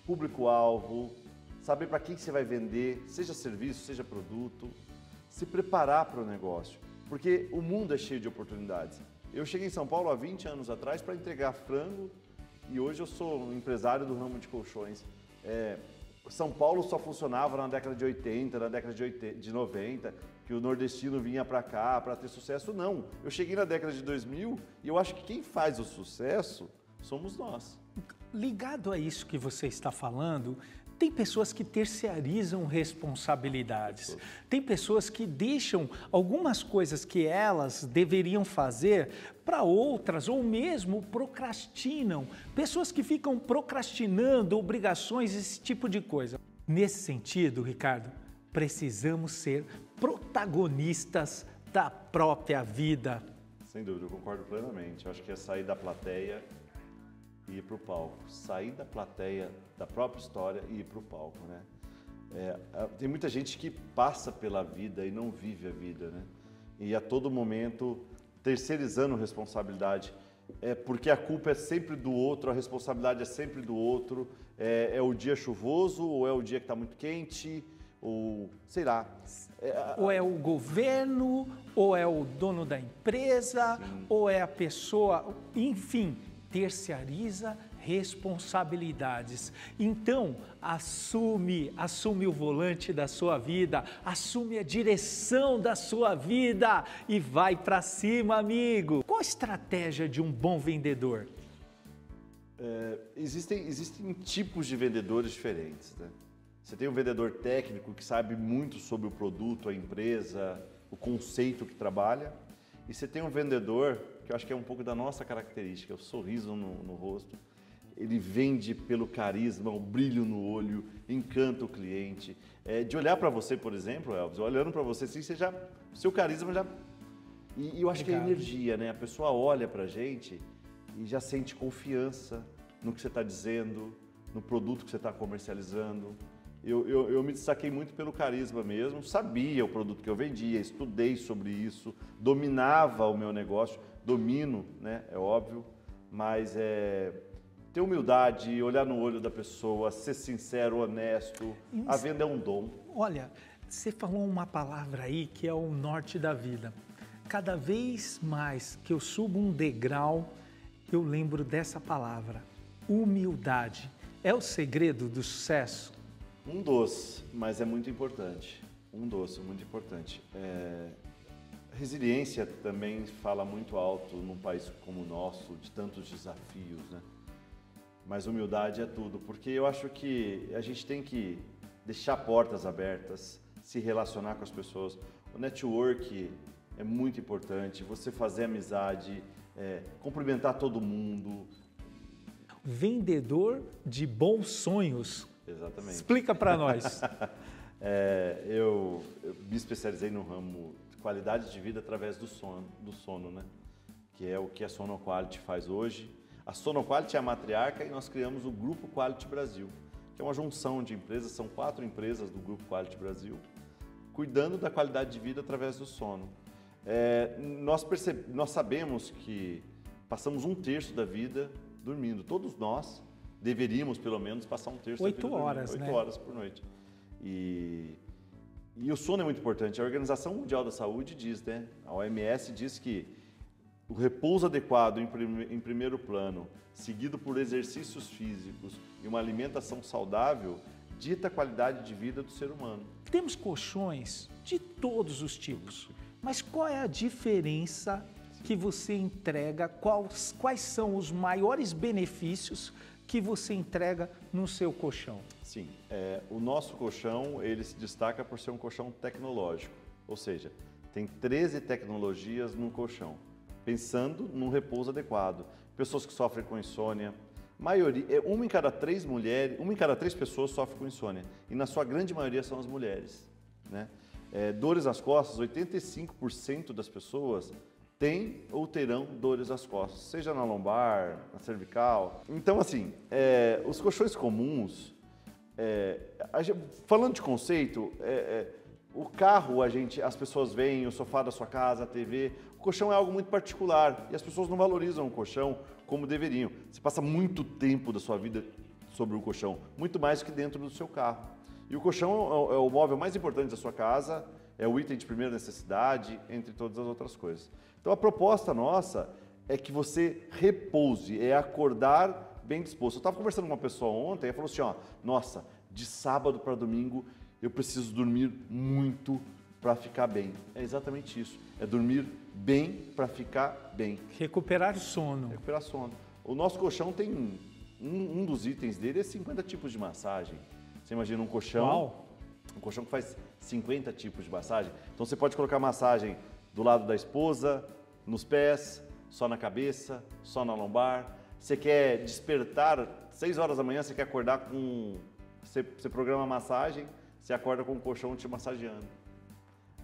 público-alvo, 0.07 1.11
saber 1.61 1.89
para 1.89 1.99
quem 1.99 2.15
que 2.15 2.21
você 2.21 2.31
vai 2.31 2.45
vender, 2.45 3.03
seja 3.09 3.35
serviço, 3.35 3.85
seja 3.85 4.05
produto, 4.05 4.71
se 5.29 5.47
preparar 5.47 6.07
para 6.07 6.21
o 6.21 6.27
negócio, 6.27 6.79
porque 7.09 7.49
o 7.53 7.63
mundo 7.63 7.95
é 7.95 7.99
cheio 7.99 8.21
de 8.21 8.29
oportunidades. 8.29 9.01
Eu 9.33 9.47
cheguei 9.47 9.67
em 9.67 9.71
São 9.71 9.87
Paulo 9.87 10.11
há 10.11 10.15
20 10.15 10.47
anos 10.47 10.69
atrás 10.69 11.01
para 11.01 11.15
entregar 11.15 11.53
frango 11.53 12.11
e 12.71 12.79
hoje 12.79 13.01
eu 13.01 13.07
sou 13.07 13.43
um 13.43 13.53
empresário 13.53 14.07
do 14.07 14.17
ramo 14.17 14.39
de 14.39 14.47
colchões. 14.47 15.05
É, 15.45 15.79
São 16.29 16.51
Paulo 16.51 16.83
só 16.83 16.99
funcionava 16.99 17.57
na 17.57 17.69
década 17.69 17.95
de 17.95 18.05
80, 18.05 18.59
na 18.59 18.69
década 18.69 18.95
de, 18.95 19.03
80, 19.03 19.39
de 19.39 19.53
90, 19.53 20.15
que 20.47 20.55
o 20.55 20.61
nordestino 20.61 21.21
vinha 21.21 21.45
para 21.45 21.63
cá 21.63 22.01
para 22.01 22.17
ter 22.17 22.29
sucesso. 22.29 22.73
Não, 22.73 23.05
eu 23.25 23.31
cheguei 23.31 23.57
na 23.57 23.65
década 23.65 23.93
de 23.93 24.03
2000 24.03 24.59
e 24.83 24.89
eu 24.89 24.99
acho 24.99 25.15
que 25.15 25.25
quem 25.25 25.43
faz 25.43 25.79
o 25.79 25.85
sucesso 25.85 26.71
somos 27.01 27.37
nós. 27.37 27.79
Ligado 28.33 28.91
a 28.91 28.99
isso 28.99 29.27
que 29.27 29.37
você 29.37 29.67
está 29.67 29.91
falando, 29.91 30.57
tem 31.03 31.11
pessoas 31.11 31.53
que 31.53 31.65
terciarizam 31.65 32.65
responsabilidades. 32.65 34.17
Tem 34.49 34.63
pessoas 34.63 35.11
que 35.11 35.27
deixam 35.27 35.91
algumas 36.13 36.63
coisas 36.63 37.05
que 37.05 37.27
elas 37.27 37.83
deveriam 37.83 38.45
fazer 38.45 39.09
para 39.45 39.65
outras 39.65 40.29
ou 40.29 40.45
mesmo 40.45 41.03
procrastinam. 41.03 42.25
Pessoas 42.55 42.93
que 42.93 43.03
ficam 43.03 43.37
procrastinando 43.37 44.57
obrigações, 44.57 45.35
esse 45.35 45.61
tipo 45.61 45.89
de 45.89 46.01
coisa. 46.01 46.39
Nesse 46.69 47.01
sentido, 47.01 47.63
Ricardo, 47.63 48.09
precisamos 48.53 49.33
ser 49.33 49.65
protagonistas 49.97 51.45
da 51.73 51.91
própria 51.91 52.63
vida. 52.63 53.21
Sem 53.65 53.83
dúvida, 53.83 54.07
eu 54.07 54.11
concordo 54.11 54.45
plenamente. 54.45 55.05
Eu 55.05 55.11
acho 55.11 55.21
que 55.21 55.33
é 55.33 55.37
sair 55.37 55.65
da 55.65 55.75
plateia 55.75 56.41
e 57.49 57.59
ir 57.59 57.63
para 57.63 57.75
o 57.75 57.79
palco. 57.81 58.17
Sair 58.29 58.71
da 58.71 58.85
plateia, 58.85 59.51
da 59.83 59.87
própria 59.87 60.21
história 60.21 60.63
e 60.71 60.79
ir 60.79 60.85
para 60.85 61.01
o 61.01 61.03
palco, 61.03 61.45
né? 61.49 61.61
É, 62.37 62.57
tem 63.01 63.09
muita 63.09 63.29
gente 63.29 63.59
que 63.59 63.69
passa 63.69 64.31
pela 64.31 64.63
vida 64.63 65.05
e 65.05 65.11
não 65.11 65.29
vive 65.29 65.67
a 65.67 65.73
vida, 65.73 66.09
né? 66.09 66.23
E 66.79 66.95
a 66.95 67.01
todo 67.01 67.29
momento 67.29 67.99
terceirizando 68.45 69.17
responsabilidade. 69.17 70.15
É 70.61 70.73
porque 70.75 71.11
a 71.11 71.17
culpa 71.17 71.51
é 71.51 71.55
sempre 71.55 71.97
do 71.97 72.13
outro, 72.13 72.51
a 72.51 72.55
responsabilidade 72.55 73.23
é 73.23 73.25
sempre 73.25 73.61
do 73.61 73.75
outro. 73.75 74.29
É, 74.57 74.93
é 74.95 75.03
o 75.03 75.13
dia 75.13 75.35
chuvoso 75.35 76.09
ou 76.09 76.29
é 76.29 76.33
o 76.33 76.43
dia 76.43 76.61
que 76.61 76.65
está 76.65 76.77
muito 76.77 76.97
quente 76.97 77.65
ou 78.01 78.49
sei 78.69 78.85
lá. 78.85 79.05
É, 79.61 79.95
Ou 79.99 80.11
é 80.11 80.23
o 80.23 80.39
governo, 80.39 81.49
ou 81.75 81.97
é 81.97 82.07
o 82.07 82.25
dono 82.25 82.65
da 82.65 82.79
empresa, 82.79 83.81
ou 84.09 84.29
é 84.29 84.43
a 84.43 84.49
pessoa, 84.49 85.35
enfim, 85.55 86.17
terciariza 86.51 87.57
responsabilidades. 87.85 89.53
Então, 89.79 90.37
assume, 90.61 91.73
assume 91.77 92.27
o 92.27 92.33
volante 92.33 92.93
da 92.93 93.09
sua 93.09 93.39
vida, 93.39 93.85
assume 94.05 94.59
a 94.59 94.63
direção 94.63 95.61
da 95.61 95.75
sua 95.75 96.15
vida 96.15 96.85
e 97.09 97.19
vai 97.19 97.57
para 97.57 97.83
cima, 97.83 98.37
amigo. 98.37 99.03
Qual 99.05 99.19
a 99.19 99.23
estratégia 99.23 100.09
de 100.09 100.23
um 100.23 100.31
bom 100.31 100.59
vendedor? 100.59 101.29
É, 102.59 102.99
existem, 103.17 103.67
existem 103.67 104.13
tipos 104.13 104.67
de 104.67 104.77
vendedores 104.77 105.33
diferentes. 105.33 105.97
Né? 105.97 106.09
Você 106.63 106.77
tem 106.77 106.87
um 106.87 106.95
vendedor 106.95 107.33
técnico 107.33 107.93
que 107.93 108.05
sabe 108.05 108.37
muito 108.37 108.79
sobre 108.79 109.09
o 109.09 109.11
produto, 109.11 109.69
a 109.69 109.75
empresa, 109.75 110.63
o 110.91 110.97
conceito 110.97 111.67
que 111.67 111.75
trabalha. 111.75 112.33
E 112.89 112.95
você 112.95 113.09
tem 113.09 113.23
um 113.23 113.31
vendedor, 113.31 113.99
que 114.25 114.33
eu 114.33 114.37
acho 114.37 114.47
que 114.47 114.53
é 114.53 114.57
um 114.57 114.63
pouco 114.63 114.85
da 114.85 114.95
nossa 114.95 115.25
característica, 115.25 115.95
o 115.95 115.99
sorriso 115.99 116.55
no, 116.55 116.83
no 116.85 116.95
rosto. 116.95 117.37
Ele 117.97 118.19
vende 118.19 118.75
pelo 118.75 119.07
carisma, 119.07 119.71
o 119.71 119.79
brilho 119.79 120.25
no 120.25 120.43
olho, 120.43 120.85
encanta 121.09 121.65
o 121.65 121.69
cliente. 121.69 122.37
É, 122.65 122.83
de 122.83 122.97
olhar 122.97 123.17
para 123.17 123.31
você, 123.31 123.57
por 123.57 123.75
exemplo, 123.75 124.15
Elvis, 124.15 124.39
olhando 124.39 124.73
para 124.73 124.83
você, 124.83 125.05
assim, 125.05 125.23
você 125.23 125.37
já, 125.37 125.53
seu 125.95 126.11
carisma 126.11 126.53
já. 126.53 126.67
E, 127.57 127.79
e 127.79 127.83
eu 127.83 127.91
acho 127.91 128.05
que 128.05 128.13
é 128.13 128.17
energia, 128.17 128.77
né? 128.77 128.91
A 128.91 128.95
pessoa 128.95 129.31
olha 129.31 129.69
para 129.69 129.87
gente 129.87 130.41
e 130.97 131.07
já 131.07 131.21
sente 131.21 131.55
confiança 131.55 132.47
no 132.83 132.93
que 132.93 133.01
você 133.01 133.09
está 133.09 133.23
dizendo, 133.23 133.95
no 134.35 134.41
produto 134.41 134.85
que 134.85 134.91
você 134.91 134.97
está 134.97 135.13
comercializando. 135.13 136.17
Eu, 136.65 136.89
eu, 136.89 137.11
eu 137.11 137.23
me 137.23 137.33
destaquei 137.33 137.71
muito 137.71 137.93
pelo 137.93 138.13
carisma 138.13 138.63
mesmo, 138.63 139.03
sabia 139.03 139.65
o 139.65 139.69
produto 139.69 140.03
que 140.03 140.09
eu 140.09 140.15
vendia, 140.15 140.61
estudei 140.61 141.17
sobre 141.17 141.51
isso, 141.51 141.95
dominava 142.21 143.07
o 143.07 143.17
meu 143.17 143.33
negócio, 143.33 143.81
domino, 144.05 144.65
né? 144.81 145.05
É 145.11 145.19
óbvio, 145.19 145.65
mas 146.11 146.55
é 146.57 147.13
ter 147.73 147.81
humildade, 147.81 148.63
olhar 148.63 148.85
no 148.85 149.01
olho 149.01 149.21
da 149.21 149.31
pessoa, 149.31 149.91
ser 149.91 150.15
sincero, 150.15 150.79
honesto. 150.79 151.57
A 151.87 151.97
venda 151.97 152.23
é 152.23 152.27
um 152.27 152.39
dom. 152.39 152.69
Olha, 152.95 153.31
você 153.69 153.91
falou 153.91 154.25
uma 154.25 154.47
palavra 154.47 155.05
aí 155.05 155.27
que 155.27 155.49
é 155.49 155.55
o 155.55 155.71
norte 155.71 156.19
da 156.19 156.35
vida. 156.35 156.73
Cada 157.29 157.57
vez 157.57 158.21
mais 158.23 158.79
que 158.85 158.93
eu 158.93 159.01
subo 159.01 159.39
um 159.39 159.51
degrau, 159.51 160.35
eu 160.93 161.03
lembro 161.03 161.43
dessa 161.43 161.81
palavra, 161.81 162.45
humildade. 162.87 163.91
É 164.23 164.35
o 164.35 164.41
segredo 164.41 165.09
do 165.09 165.23
sucesso? 165.23 165.93
Um 166.47 166.61
doce, 166.61 167.25
mas 167.33 167.61
é 167.61 167.65
muito 167.65 167.89
importante. 167.89 168.63
Um 168.93 169.09
doce, 169.09 169.41
muito 169.41 169.63
importante. 169.63 170.23
É, 170.35 170.91
Resiliência 171.75 172.47
também 172.63 173.07
fala 173.07 173.47
muito 173.47 173.79
alto 173.79 174.17
num 174.17 174.37
país 174.37 174.71
como 174.85 175.01
o 175.01 175.07
nosso, 175.07 175.57
de 175.57 175.71
tantos 175.71 176.11
desafios, 176.11 176.81
né? 176.91 177.01
Mas 178.07 178.27
humildade 178.27 178.83
é 178.83 178.87
tudo, 178.87 179.19
porque 179.21 179.51
eu 179.51 179.67
acho 179.67 179.89
que 179.89 180.49
a 180.55 180.61
gente 180.61 180.85
tem 180.85 181.03
que 181.03 181.39
deixar 181.85 182.17
portas 182.17 182.67
abertas, 182.67 183.41
se 183.63 183.79
relacionar 183.81 184.35
com 184.35 184.43
as 184.43 184.51
pessoas. 184.51 184.99
O 185.35 185.39
network 185.39 186.31
é 186.77 186.85
muito 186.85 187.21
importante, 187.21 187.83
você 187.85 188.11
fazer 188.11 188.45
amizade, 188.45 189.23
é, 189.57 189.83
cumprimentar 190.01 190.59
todo 190.59 190.81
mundo. 190.81 191.47
Vendedor 192.65 193.63
de 193.85 194.07
bons 194.07 194.49
sonhos. 194.49 195.29
Exatamente. 195.47 195.95
Explica 195.95 196.35
para 196.35 196.57
nós. 196.57 197.01
É, 197.85 198.45
eu, 198.47 199.03
eu 199.25 199.35
me 199.51 199.57
especializei 199.57 200.09
no 200.09 200.23
ramo 200.23 200.73
de 200.89 200.97
qualidade 200.99 201.51
de 201.51 201.59
vida 201.59 201.81
através 201.81 202.17
do 202.17 202.29
sono, 202.29 202.65
do 202.81 202.93
sono, 202.93 203.29
né? 203.29 203.45
Que 204.15 204.29
é 204.29 204.39
o 204.39 204.47
que 204.47 204.63
a 204.63 204.69
Sono 204.69 205.01
Quality 205.01 205.41
faz 205.41 205.69
hoje. 205.69 206.09
A 206.45 206.53
Sono 206.53 206.85
Quality 206.85 207.17
é 207.17 207.19
a 207.19 207.23
matriarca 207.23 207.85
e 207.85 207.91
nós 207.91 208.09
criamos 208.09 208.45
o 208.45 208.51
Grupo 208.51 208.89
Quality 208.89 209.27
Brasil, 209.29 209.69
que 210.17 210.23
é 210.23 210.25
uma 210.25 210.35
junção 210.35 210.83
de 210.83 210.95
empresas, 210.95 211.31
são 211.33 211.47
quatro 211.49 211.85
empresas 211.85 212.31
do 212.31 212.39
Grupo 212.39 212.65
Quality 212.65 212.97
Brasil. 212.97 213.39
cuidando 214.13 214.59
da 214.59 214.69
qualidade 214.69 215.11
de 215.13 215.19
vida 215.19 215.41
através 215.41 215.79
do 215.79 215.87
sono. 215.87 216.29
É, 216.85 217.39
nós, 217.39 217.83
perceb... 217.83 218.27
nós 218.29 218.51
sabemos 218.51 219.11
que 219.11 219.63
passamos 220.09 220.45
um 220.45 220.55
terço 220.55 220.93
da 220.93 221.05
vida 221.05 221.51
dormindo. 221.83 222.23
Todos 222.23 222.55
nós 222.57 223.03
deveríamos, 223.41 223.97
pelo 223.97 224.19
menos, 224.19 224.45
passar 224.45 224.71
um 224.71 224.77
terço 224.77 225.03
Oito 225.03 225.23
da 225.23 225.29
vida 225.29 225.43
horas, 225.43 225.71
dormindo. 225.71 225.81
né? 225.81 225.87
Oito 225.87 225.97
horas 225.99 226.19
por 226.19 226.35
noite. 226.35 226.63
E, 227.23 227.95
e 228.77 228.93
o 228.93 228.97
sono 228.97 229.23
é 229.23 229.25
muito 229.25 229.41
importante. 229.41 229.81
A 229.81 229.85
Organização 229.85 230.35
Mundial 230.35 230.63
da 230.63 230.71
Saúde 230.71 231.15
diz, 231.15 231.43
né? 231.43 231.67
A 231.87 231.95
OMS 231.95 232.53
diz 232.53 232.79
que 232.79 233.07
o 233.89 233.95
repouso 233.95 234.47
adequado 234.47 234.99
em, 234.99 235.09
em 235.51 235.61
primeiro 235.61 235.99
plano, 235.99 236.49
seguido 236.75 237.19
por 237.19 237.39
exercícios 237.39 238.09
físicos 238.09 238.81
e 239.03 239.09
uma 239.09 239.19
alimentação 239.19 239.83
saudável, 239.83 240.59
dita 240.99 241.29
a 241.29 241.31
qualidade 241.31 241.87
de 241.87 241.95
vida 241.95 242.23
do 242.23 242.31
ser 242.31 242.51
humano. 242.51 242.85
Temos 243.11 243.35
colchões 243.35 244.31
de 244.45 244.59
todos 244.59 245.21
os 245.21 245.37
tipos, 245.37 245.91
mas 246.23 246.41
qual 246.41 246.69
é 246.69 246.79
a 246.79 246.87
diferença 246.87 248.05
que 248.45 248.57
você 248.57 248.95
entrega? 248.95 249.69
Quais, 249.69 250.35
quais 250.39 250.61
são 250.61 250.97
os 250.97 251.11
maiores 251.11 251.73
benefícios 251.73 252.73
que 253.07 253.21
você 253.21 253.53
entrega 253.53 254.11
no 254.33 254.47
seu 254.49 254.73
colchão? 254.73 255.21
Sim, 255.43 255.69
é, 255.91 256.23
o 256.31 256.41
nosso 256.41 256.75
colchão 256.75 257.43
ele 257.43 257.63
se 257.63 257.77
destaca 257.77 258.25
por 258.25 258.39
ser 258.39 258.51
um 258.51 258.57
colchão 258.57 258.91
tecnológico, 258.91 259.75
ou 260.07 260.17
seja, 260.17 260.51
tem 260.95 261.07
13 261.07 261.61
tecnologias 261.61 262.55
no 262.55 262.71
colchão, 262.71 263.17
pensando 263.65 264.29
num 264.33 264.49
repouso 264.49 264.91
adequado. 264.91 265.45
Pessoas 265.77 266.05
que 266.05 266.13
sofrem 266.13 266.45
com 266.45 266.59
insônia, 266.59 267.15
maioria, 267.59 268.05
é, 268.09 268.21
uma 268.21 268.45
em 268.45 268.49
cada 268.49 268.71
três 268.71 269.05
mulheres, 269.05 269.59
uma 269.59 269.73
em 269.73 269.77
cada 269.77 269.95
três 269.95 270.15
pessoas 270.15 270.51
sofre 270.51 270.75
com 270.77 270.87
insônia 270.87 271.25
e 271.49 271.55
na 271.55 271.67
sua 271.67 271.85
grande 271.85 272.13
maioria 272.13 272.43
são 272.43 272.59
as 272.59 272.67
mulheres, 272.67 273.29
né? 273.71 273.89
É, 274.33 274.51
dores 274.51 274.87
nas 274.87 275.01
costas, 275.01 275.39
85% 275.39 276.73
das 276.73 276.89
pessoas 276.89 277.53
têm 277.99 278.41
ou 278.51 278.67
terão 278.67 279.05
dores 279.05 279.51
nas 279.51 279.65
costas, 279.67 280.01
seja 280.01 280.35
na 280.35 280.43
lombar, 280.43 281.19
na 281.33 281.39
cervical. 281.39 282.25
Então, 282.29 282.59
assim, 282.59 282.93
é, 283.11 283.63
os 283.67 283.81
colchões 283.81 284.17
comuns, 284.17 284.93
é, 285.57 286.01
gente, 286.41 286.59
falando 286.87 287.15
de 287.15 287.23
conceito, 287.23 287.93
é, 288.01 288.11
é, 288.11 288.55
o 288.95 289.05
carro, 289.05 289.63
a 289.63 289.69
gente, 289.69 290.03
as 290.03 290.17
pessoas 290.17 290.53
veem, 290.53 290.87
o 290.87 290.91
sofá 290.91 291.23
da 291.23 291.31
sua 291.31 291.47
casa, 291.47 291.85
a 291.85 291.87
TV, 291.87 292.33
colchão 292.63 292.93
é 292.93 292.95
algo 292.95 293.13
muito 293.13 293.29
particular 293.29 294.09
e 294.11 294.15
as 294.15 294.23
pessoas 294.23 294.49
não 294.49 294.57
valorizam 294.57 295.07
o 295.07 295.11
colchão 295.11 295.59
como 295.87 296.07
deveriam. 296.07 296.51
Você 296.71 296.81
passa 296.81 297.03
muito 297.03 297.43
tempo 297.45 297.93
da 297.93 297.99
sua 297.99 298.17
vida 298.17 298.45
sobre 298.91 299.17
o 299.17 299.21
colchão, 299.21 299.59
muito 299.77 299.99
mais 299.99 300.23
que 300.23 300.31
dentro 300.31 300.61
do 300.61 300.71
seu 300.71 300.87
carro. 300.87 301.27
E 301.69 301.77
o 301.77 301.81
colchão 301.81 302.11
é 302.53 302.57
o 302.57 302.71
móvel 302.71 302.97
mais 302.97 303.17
importante 303.17 303.51
da 303.51 303.57
sua 303.57 303.73
casa, 303.73 304.25
é 304.59 304.67
o 304.67 304.79
item 304.79 304.97
de 304.97 305.05
primeira 305.05 305.33
necessidade, 305.33 306.19
entre 306.29 306.55
todas 306.55 306.79
as 306.79 306.87
outras 306.87 307.17
coisas. 307.17 307.51
Então 307.81 307.93
a 307.93 307.97
proposta 307.97 308.55
nossa 308.55 309.11
é 309.49 309.57
que 309.57 309.73
você 309.73 310.23
repouse, 310.31 311.21
é 311.21 311.37
acordar 311.37 312.41
bem 312.45 312.63
disposto. 312.63 312.97
Eu 312.97 313.01
estava 313.01 313.17
conversando 313.17 313.45
com 313.47 313.53
uma 313.53 313.59
pessoa 313.59 313.91
ontem 313.91 314.29
e 314.29 314.33
falou 314.33 314.47
assim: 314.47 314.63
ó, 314.63 314.75
nossa, 315.03 315.45
de 315.71 315.85
sábado 315.85 316.39
para 316.39 316.55
domingo 316.55 317.05
eu 317.41 317.51
preciso 317.51 317.93
dormir 317.93 318.33
muito 318.49 319.21
para 319.61 319.75
ficar 319.75 320.07
bem. 320.07 320.33
É 320.55 320.63
exatamente 320.63 321.19
isso. 321.19 321.41
É 321.59 321.67
dormir 321.67 322.07
bem 322.35 322.93
para 322.97 323.07
ficar 323.07 323.73
bem. 323.75 323.99
Recuperar 324.19 324.77
sono. 324.79 325.29
Recuperar 325.29 325.63
sono. 325.63 325.93
O 326.25 326.35
nosso 326.35 326.59
colchão 326.59 326.93
tem 326.93 327.13
um, 327.81 328.21
um 328.21 328.25
dos 328.25 328.47
itens 328.47 328.79
dele 328.79 329.01
é 329.01 329.03
50 329.03 329.43
tipos 329.43 329.73
de 329.73 329.79
massagem. 329.79 330.39
Você 330.83 330.95
imagina 330.95 331.23
um 331.23 331.27
colchão, 331.27 331.67
Uau. 331.67 332.07
um 332.57 332.61
colchão 332.61 332.85
que 332.85 332.91
faz 332.91 333.17
50 333.41 333.93
tipos 333.93 334.25
de 334.25 334.31
massagem. 334.31 334.73
Então 334.95 335.05
você 335.05 335.17
pode 335.17 335.37
colocar 335.37 335.59
massagem 335.59 336.17
do 336.55 336.63
lado 336.63 336.87
da 336.87 336.95
esposa, 336.95 337.65
nos 338.07 338.25
pés, 338.25 338.83
só 339.11 339.29
na 339.29 339.37
cabeça, 339.37 340.03
só 340.23 340.45
na 340.45 340.55
lombar. 340.55 341.17
Você 341.39 341.57
quer 341.57 342.05
despertar 342.05 343.09
6 343.11 343.39
horas 343.39 343.57
da 343.57 343.65
manhã, 343.65 343.83
você 343.83 343.95
quer 343.95 344.03
acordar 344.03 344.39
com. 344.39 344.99
Você, 345.43 345.63
você 345.63 345.89
programa 345.89 346.25
massagem, 346.25 346.87
você 347.21 347.33
acorda 347.33 347.65
com 347.65 347.73
o 347.73 347.81
colchão 347.81 348.15
te 348.15 348.29
massageando. 348.29 348.85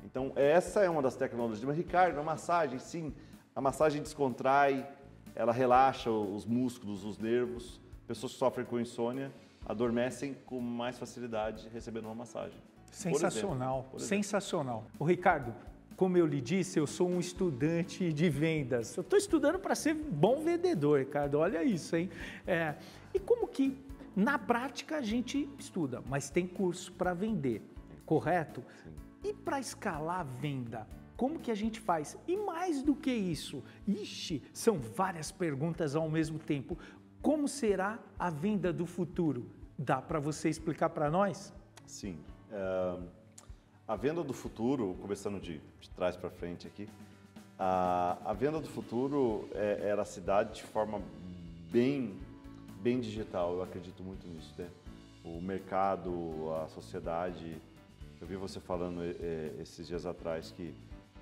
Então, 0.04 0.32
essa 0.36 0.80
é 0.80 0.90
uma 0.90 1.02
das 1.02 1.16
tecnologias. 1.16 1.64
Mas, 1.64 1.76
Ricardo, 1.76 2.18
a 2.18 2.22
massagem, 2.22 2.78
sim, 2.78 3.14
a 3.54 3.60
massagem 3.60 4.02
descontrai, 4.02 4.88
ela 5.34 5.52
relaxa 5.52 6.10
os 6.10 6.44
músculos, 6.44 7.04
os 7.04 7.18
nervos. 7.18 7.80
Pessoas 8.06 8.32
que 8.32 8.38
sofrem 8.38 8.64
com 8.64 8.80
insônia 8.80 9.32
adormecem 9.66 10.34
com 10.46 10.60
mais 10.60 10.98
facilidade 10.98 11.68
recebendo 11.68 12.06
uma 12.06 12.14
massagem. 12.14 12.58
Sensacional, 12.90 13.86
sensacional. 13.98 14.86
O 14.98 15.04
Ricardo, 15.04 15.54
como 15.94 16.16
eu 16.16 16.26
lhe 16.26 16.40
disse, 16.40 16.78
eu 16.78 16.86
sou 16.86 17.08
um 17.08 17.20
estudante 17.20 18.12
de 18.12 18.30
vendas. 18.30 18.96
Eu 18.96 19.02
estou 19.02 19.18
estudando 19.18 19.58
para 19.58 19.74
ser 19.74 19.94
bom 19.94 20.40
vendedor, 20.40 21.00
Ricardo. 21.00 21.38
Olha 21.38 21.62
isso, 21.62 21.96
hein? 21.96 22.08
É, 22.46 22.76
e 23.12 23.18
como 23.18 23.46
que 23.46 23.78
na 24.16 24.38
prática 24.38 24.96
a 24.96 25.02
gente 25.02 25.48
estuda, 25.58 26.02
mas 26.06 26.30
tem 26.30 26.46
curso 26.46 26.92
para 26.92 27.12
vender, 27.12 27.62
correto? 28.06 28.64
Sim. 28.82 29.07
E 29.22 29.32
para 29.32 29.58
escalar 29.58 30.20
a 30.20 30.22
venda, 30.22 30.86
como 31.16 31.40
que 31.40 31.50
a 31.50 31.54
gente 31.54 31.80
faz? 31.80 32.16
E 32.28 32.36
mais 32.36 32.82
do 32.82 32.94
que 32.94 33.10
isso, 33.10 33.62
ixi, 33.86 34.42
são 34.52 34.78
várias 34.78 35.32
perguntas 35.32 35.96
ao 35.96 36.08
mesmo 36.08 36.38
tempo. 36.38 36.78
Como 37.20 37.48
será 37.48 37.98
a 38.18 38.30
venda 38.30 38.72
do 38.72 38.86
futuro? 38.86 39.50
Dá 39.76 40.00
para 40.00 40.20
você 40.20 40.48
explicar 40.48 40.90
para 40.90 41.10
nós? 41.10 41.52
Sim. 41.86 42.18
Uh, 42.50 43.02
a 43.86 43.96
venda 43.96 44.22
do 44.22 44.32
futuro, 44.32 44.94
começando 45.00 45.40
de, 45.40 45.60
de 45.80 45.90
trás 45.90 46.16
para 46.16 46.30
frente 46.30 46.66
aqui, 46.66 46.88
a, 47.58 48.18
a, 48.24 48.32
venda 48.32 48.60
do 48.60 48.68
futuro 48.68 49.48
é, 49.52 49.88
era 49.88 50.02
a 50.02 50.04
cidade 50.04 50.56
de 50.56 50.62
forma 50.62 51.02
bem, 51.72 52.16
bem 52.80 53.00
digital. 53.00 53.54
Eu 53.54 53.62
acredito 53.62 54.02
muito 54.04 54.28
nisso. 54.28 54.54
Né? 54.56 54.68
O 55.24 55.40
mercado, 55.40 56.52
a 56.62 56.68
sociedade. 56.68 57.60
Eu 58.20 58.26
vi 58.26 58.34
você 58.34 58.58
falando 58.58 59.00
é, 59.02 59.54
esses 59.60 59.86
dias 59.86 60.04
atrás 60.04 60.50
que 60.50 60.74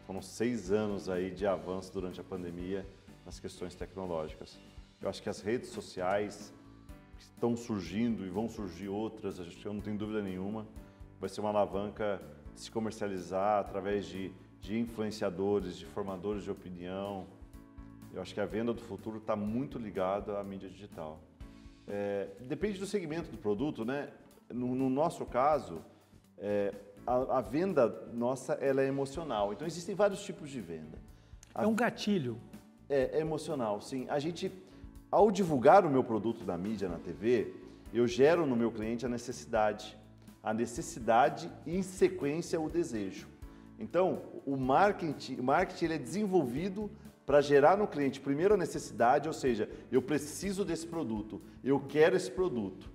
foram 0.07 0.23
seis 0.23 0.73
anos 0.73 1.11
aí 1.11 1.31
de 1.31 1.47
avanço 1.47 1.93
durante 1.93 2.19
a 2.23 2.25
pandemia 2.25 2.87
nas 3.25 3.39
questões 3.39 3.75
tecnológicas. 3.75 4.59
Eu 5.03 5.11
acho 5.11 5.23
que 5.23 5.29
as 5.29 5.43
redes 5.43 5.69
sociais 5.69 6.55
estão 7.19 7.55
surgindo 7.55 8.25
e 8.25 8.31
vão 8.31 8.49
surgir 8.49 8.89
outras, 8.89 9.39
eu 9.39 9.75
não 9.75 9.83
tenho 9.83 9.99
dúvida 9.99 10.23
nenhuma. 10.23 10.67
Vai 11.21 11.29
ser 11.29 11.43
uma 11.43 11.51
alavanca 11.51 12.21
de 12.55 12.61
se 12.61 12.71
comercializar 12.71 13.61
através 13.61 14.07
de, 14.07 14.33
de 14.63 14.79
influenciadores, 14.79 15.77
de 15.77 15.85
formadores 15.85 16.45
de 16.45 16.51
opinião. 16.51 17.27
Eu 18.15 18.23
acho 18.23 18.33
que 18.33 18.41
a 18.41 18.47
venda 18.47 18.73
do 18.73 18.81
futuro 18.81 19.19
está 19.19 19.37
muito 19.37 19.79
ligada 19.79 20.39
à 20.39 20.45
mídia 20.45 20.71
digital. 20.71 21.21
É, 21.87 22.31
depende 22.41 22.79
do 22.79 22.87
segmento 22.87 23.31
do 23.31 23.37
produto, 23.37 23.85
né? 23.85 24.11
No, 24.49 24.75
no 24.75 24.89
nosso 24.89 25.27
caso, 25.27 25.83
é, 26.39 26.73
a, 27.07 27.39
a, 27.39 27.41
venda 27.41 28.09
nossa 28.13 28.55
ela 28.55 28.83
é 28.83 28.87
emocional. 28.87 29.53
Então 29.53 29.67
existem 29.67 29.95
vários 29.95 30.23
tipos 30.23 30.51
de 30.51 30.61
venda. 30.61 30.99
A, 31.55 31.65
é 31.65 31.67
um 31.67 31.75
gatilho. 31.75 32.39
É, 32.89 33.19
é 33.19 33.21
emocional, 33.21 33.81
sim. 33.81 34.07
A 34.09 34.19
gente 34.19 34.53
ao 35.11 35.31
divulgar 35.31 35.85
o 35.85 35.91
meu 35.91 36.03
produto 36.03 36.45
na 36.45 36.59
mídia, 36.59 36.89
na 36.89 36.99
TV, 36.99 37.55
eu 37.93 38.07
gero 38.07 38.45
no 38.45 38.57
meu 38.57 38.71
cliente 38.71 39.07
a 39.07 39.09
necessidade. 39.09 39.97
A 40.43 40.53
necessidade 40.53 41.51
e, 41.65 41.77
em 41.77 41.83
sequência, 41.83 42.61
o 42.61 42.69
desejo. 42.69 43.27
Então, 43.79 44.23
o 44.45 44.57
marketing, 44.57 45.37
o 45.37 45.43
marketing 45.43 45.95
é 45.95 45.99
desenvolvido 45.99 46.91
para 47.25 47.41
gerar 47.41 47.77
no 47.77 47.87
cliente 47.87 48.21
primeiro 48.21 48.55
a 48.55 48.57
necessidade, 48.57 49.27
ou 49.27 49.35
seja, 49.35 49.69
eu 49.91 50.01
preciso 50.01 50.65
desse 50.65 50.87
produto, 50.87 51.43
eu 51.65 51.81
quero 51.81 52.17
esse 52.17 52.31
produto. 52.31 52.89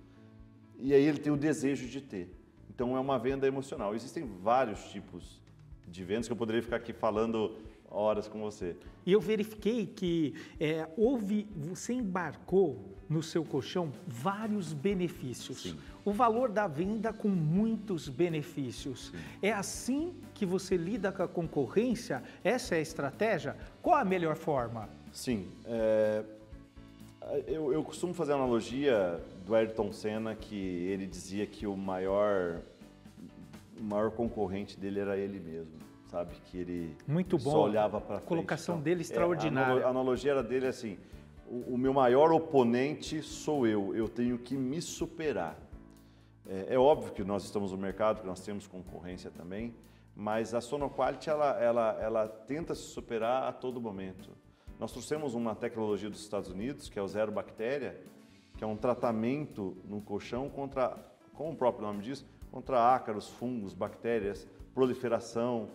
E 0.77 0.93
aí 0.93 1.03
ele 1.03 1.19
tem 1.19 1.31
o 1.31 1.37
desejo 1.37 1.87
de 1.87 2.01
ter. 2.01 2.33
Então 2.73 2.95
é 2.95 2.99
uma 3.01 3.19
venda 3.19 3.45
emocional. 3.45 3.93
Existem 3.93 4.25
vários 4.41 4.79
tipos 4.91 5.41
de 5.85 6.05
vendas 6.05 6.27
que 6.27 6.31
eu 6.31 6.37
poderia 6.37 6.61
ficar 6.61 6.77
aqui 6.77 6.93
falando 6.93 7.57
horas 7.89 8.29
com 8.29 8.39
você. 8.39 8.77
E 9.05 9.11
eu 9.11 9.19
verifiquei 9.19 9.85
que 9.85 10.33
é, 10.57 10.87
houve, 10.95 11.49
você 11.53 11.91
embarcou 11.93 12.95
no 13.09 13.21
seu 13.21 13.43
colchão 13.43 13.91
vários 14.07 14.71
benefícios. 14.71 15.63
Sim. 15.63 15.77
O 16.05 16.13
valor 16.13 16.49
da 16.49 16.65
venda 16.65 17.11
com 17.11 17.27
muitos 17.27 18.07
benefícios. 18.07 19.11
Sim. 19.11 19.17
É 19.41 19.51
assim 19.51 20.15
que 20.33 20.45
você 20.45 20.77
lida 20.77 21.11
com 21.11 21.23
a 21.23 21.27
concorrência? 21.27 22.23
Essa 22.41 22.75
é 22.75 22.77
a 22.77 22.81
estratégia? 22.81 23.57
Qual 23.81 23.97
a 23.97 24.05
melhor 24.05 24.37
forma? 24.37 24.87
Sim. 25.11 25.49
É... 25.65 26.23
Eu, 27.47 27.71
eu 27.71 27.83
costumo 27.83 28.13
fazer 28.13 28.33
a 28.33 28.35
analogia 28.35 29.21
do 29.45 29.55
Ayrton 29.55 29.91
Senna, 29.91 30.35
que 30.35 30.55
ele 30.55 31.07
dizia 31.07 31.45
que 31.45 31.65
o 31.65 31.77
maior, 31.77 32.61
o 33.79 33.83
maior 33.83 34.11
concorrente 34.11 34.77
dele 34.77 34.99
era 34.99 35.17
ele 35.17 35.39
mesmo 35.39 35.91
sabe? 36.11 36.35
Que 36.45 36.57
ele 36.57 36.97
Muito 37.07 37.37
bom. 37.37 37.51
só 37.51 37.63
olhava 37.63 38.01
para 38.01 38.17
frente. 38.17 38.25
A 38.25 38.27
colocação 38.27 38.75
então, 38.75 38.83
dele 38.83 39.01
extraordinária. 39.01 39.81
É, 39.81 39.83
a 39.85 39.87
analogia 39.87 40.31
era 40.31 40.43
dele 40.43 40.67
assim: 40.67 40.97
o, 41.47 41.73
o, 41.73 41.77
meu 41.77 41.93
maior 41.93 42.31
oponente 42.33 43.21
sou 43.23 43.65
eu, 43.65 43.95
eu 43.95 44.09
tenho 44.09 44.37
que 44.37 44.55
me 44.55 44.81
superar. 44.81 45.57
É, 46.45 46.75
é, 46.75 46.77
óbvio 46.77 47.13
que 47.13 47.23
nós 47.23 47.45
estamos 47.45 47.71
no 47.71 47.77
mercado, 47.77 48.21
que 48.21 48.27
nós 48.27 48.41
temos 48.41 48.67
concorrência 48.67 49.31
também, 49.31 49.73
mas 50.13 50.53
a 50.53 50.59
Sonoquality 50.59 51.29
ela, 51.29 51.57
ela, 51.61 51.97
ela 52.01 52.27
tenta 52.27 52.75
se 52.75 52.83
superar 52.83 53.43
a 53.43 53.53
todo 53.53 53.79
momento. 53.79 54.31
Nós 54.81 54.91
trouxemos 54.91 55.35
uma 55.35 55.53
tecnologia 55.53 56.09
dos 56.09 56.21
Estados 56.21 56.49
Unidos, 56.49 56.89
que 56.89 56.97
é 56.97 57.01
o 57.03 57.07
zero 57.07 57.31
bactéria, 57.31 58.01
que 58.57 58.63
é 58.63 58.67
um 58.67 58.75
tratamento 58.75 59.77
no 59.87 60.01
colchão 60.01 60.49
contra, 60.49 60.97
como 61.35 61.51
o 61.51 61.55
próprio 61.55 61.85
nome 61.85 62.01
diz, 62.01 62.25
contra 62.51 62.91
ácaros, 62.91 63.29
fungos, 63.29 63.75
bactérias, 63.75 64.47
proliferação, 64.73 65.69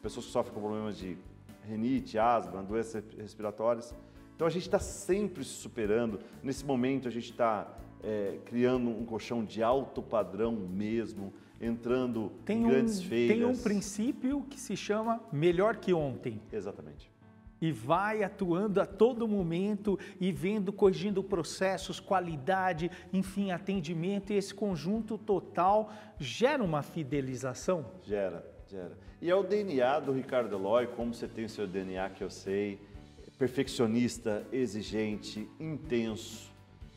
pessoas 0.00 0.24
que 0.24 0.32
sofrem 0.32 0.54
com 0.54 0.60
problemas 0.62 0.96
de 0.96 1.18
renite, 1.64 2.18
asma, 2.18 2.62
doenças 2.62 3.04
respiratórias. 3.18 3.94
Então 4.34 4.46
a 4.46 4.50
gente 4.50 4.62
está 4.62 4.78
sempre 4.78 5.44
se 5.44 5.50
superando. 5.50 6.18
Nesse 6.42 6.64
momento 6.64 7.08
a 7.08 7.10
gente 7.10 7.32
está 7.32 7.76
é, 8.02 8.38
criando 8.46 8.88
um 8.88 9.04
colchão 9.04 9.44
de 9.44 9.62
alto 9.62 10.00
padrão 10.00 10.52
mesmo, 10.52 11.30
entrando 11.60 12.32
tem 12.46 12.62
em 12.62 12.68
grandes 12.68 13.00
um, 13.00 13.04
feiras. 13.04 13.36
Tem 13.36 13.44
um 13.44 13.62
princípio 13.62 14.46
que 14.48 14.58
se 14.58 14.74
chama 14.78 15.20
melhor 15.30 15.76
que 15.76 15.92
ontem. 15.92 16.40
Exatamente. 16.50 17.14
E 17.60 17.72
vai 17.72 18.22
atuando 18.22 18.80
a 18.80 18.86
todo 18.86 19.26
momento 19.26 19.98
e 20.20 20.30
vendo, 20.30 20.72
corrigindo 20.72 21.22
processos, 21.22 21.98
qualidade, 21.98 22.90
enfim, 23.12 23.50
atendimento, 23.50 24.32
e 24.32 24.36
esse 24.36 24.54
conjunto 24.54 25.16
total 25.16 25.90
gera 26.18 26.62
uma 26.62 26.82
fidelização? 26.82 27.86
Gera, 28.02 28.44
gera. 28.68 28.92
E 29.22 29.30
é 29.30 29.34
o 29.34 29.42
DNA 29.42 30.00
do 30.00 30.12
Ricardo 30.12 30.54
Eloy, 30.54 30.86
como 30.88 31.14
você 31.14 31.26
tem 31.26 31.46
o 31.46 31.48
seu 31.48 31.66
DNA 31.66 32.10
que 32.10 32.22
eu 32.22 32.30
sei, 32.30 32.78
perfeccionista, 33.38 34.46
exigente, 34.52 35.48
intenso, 35.58 36.50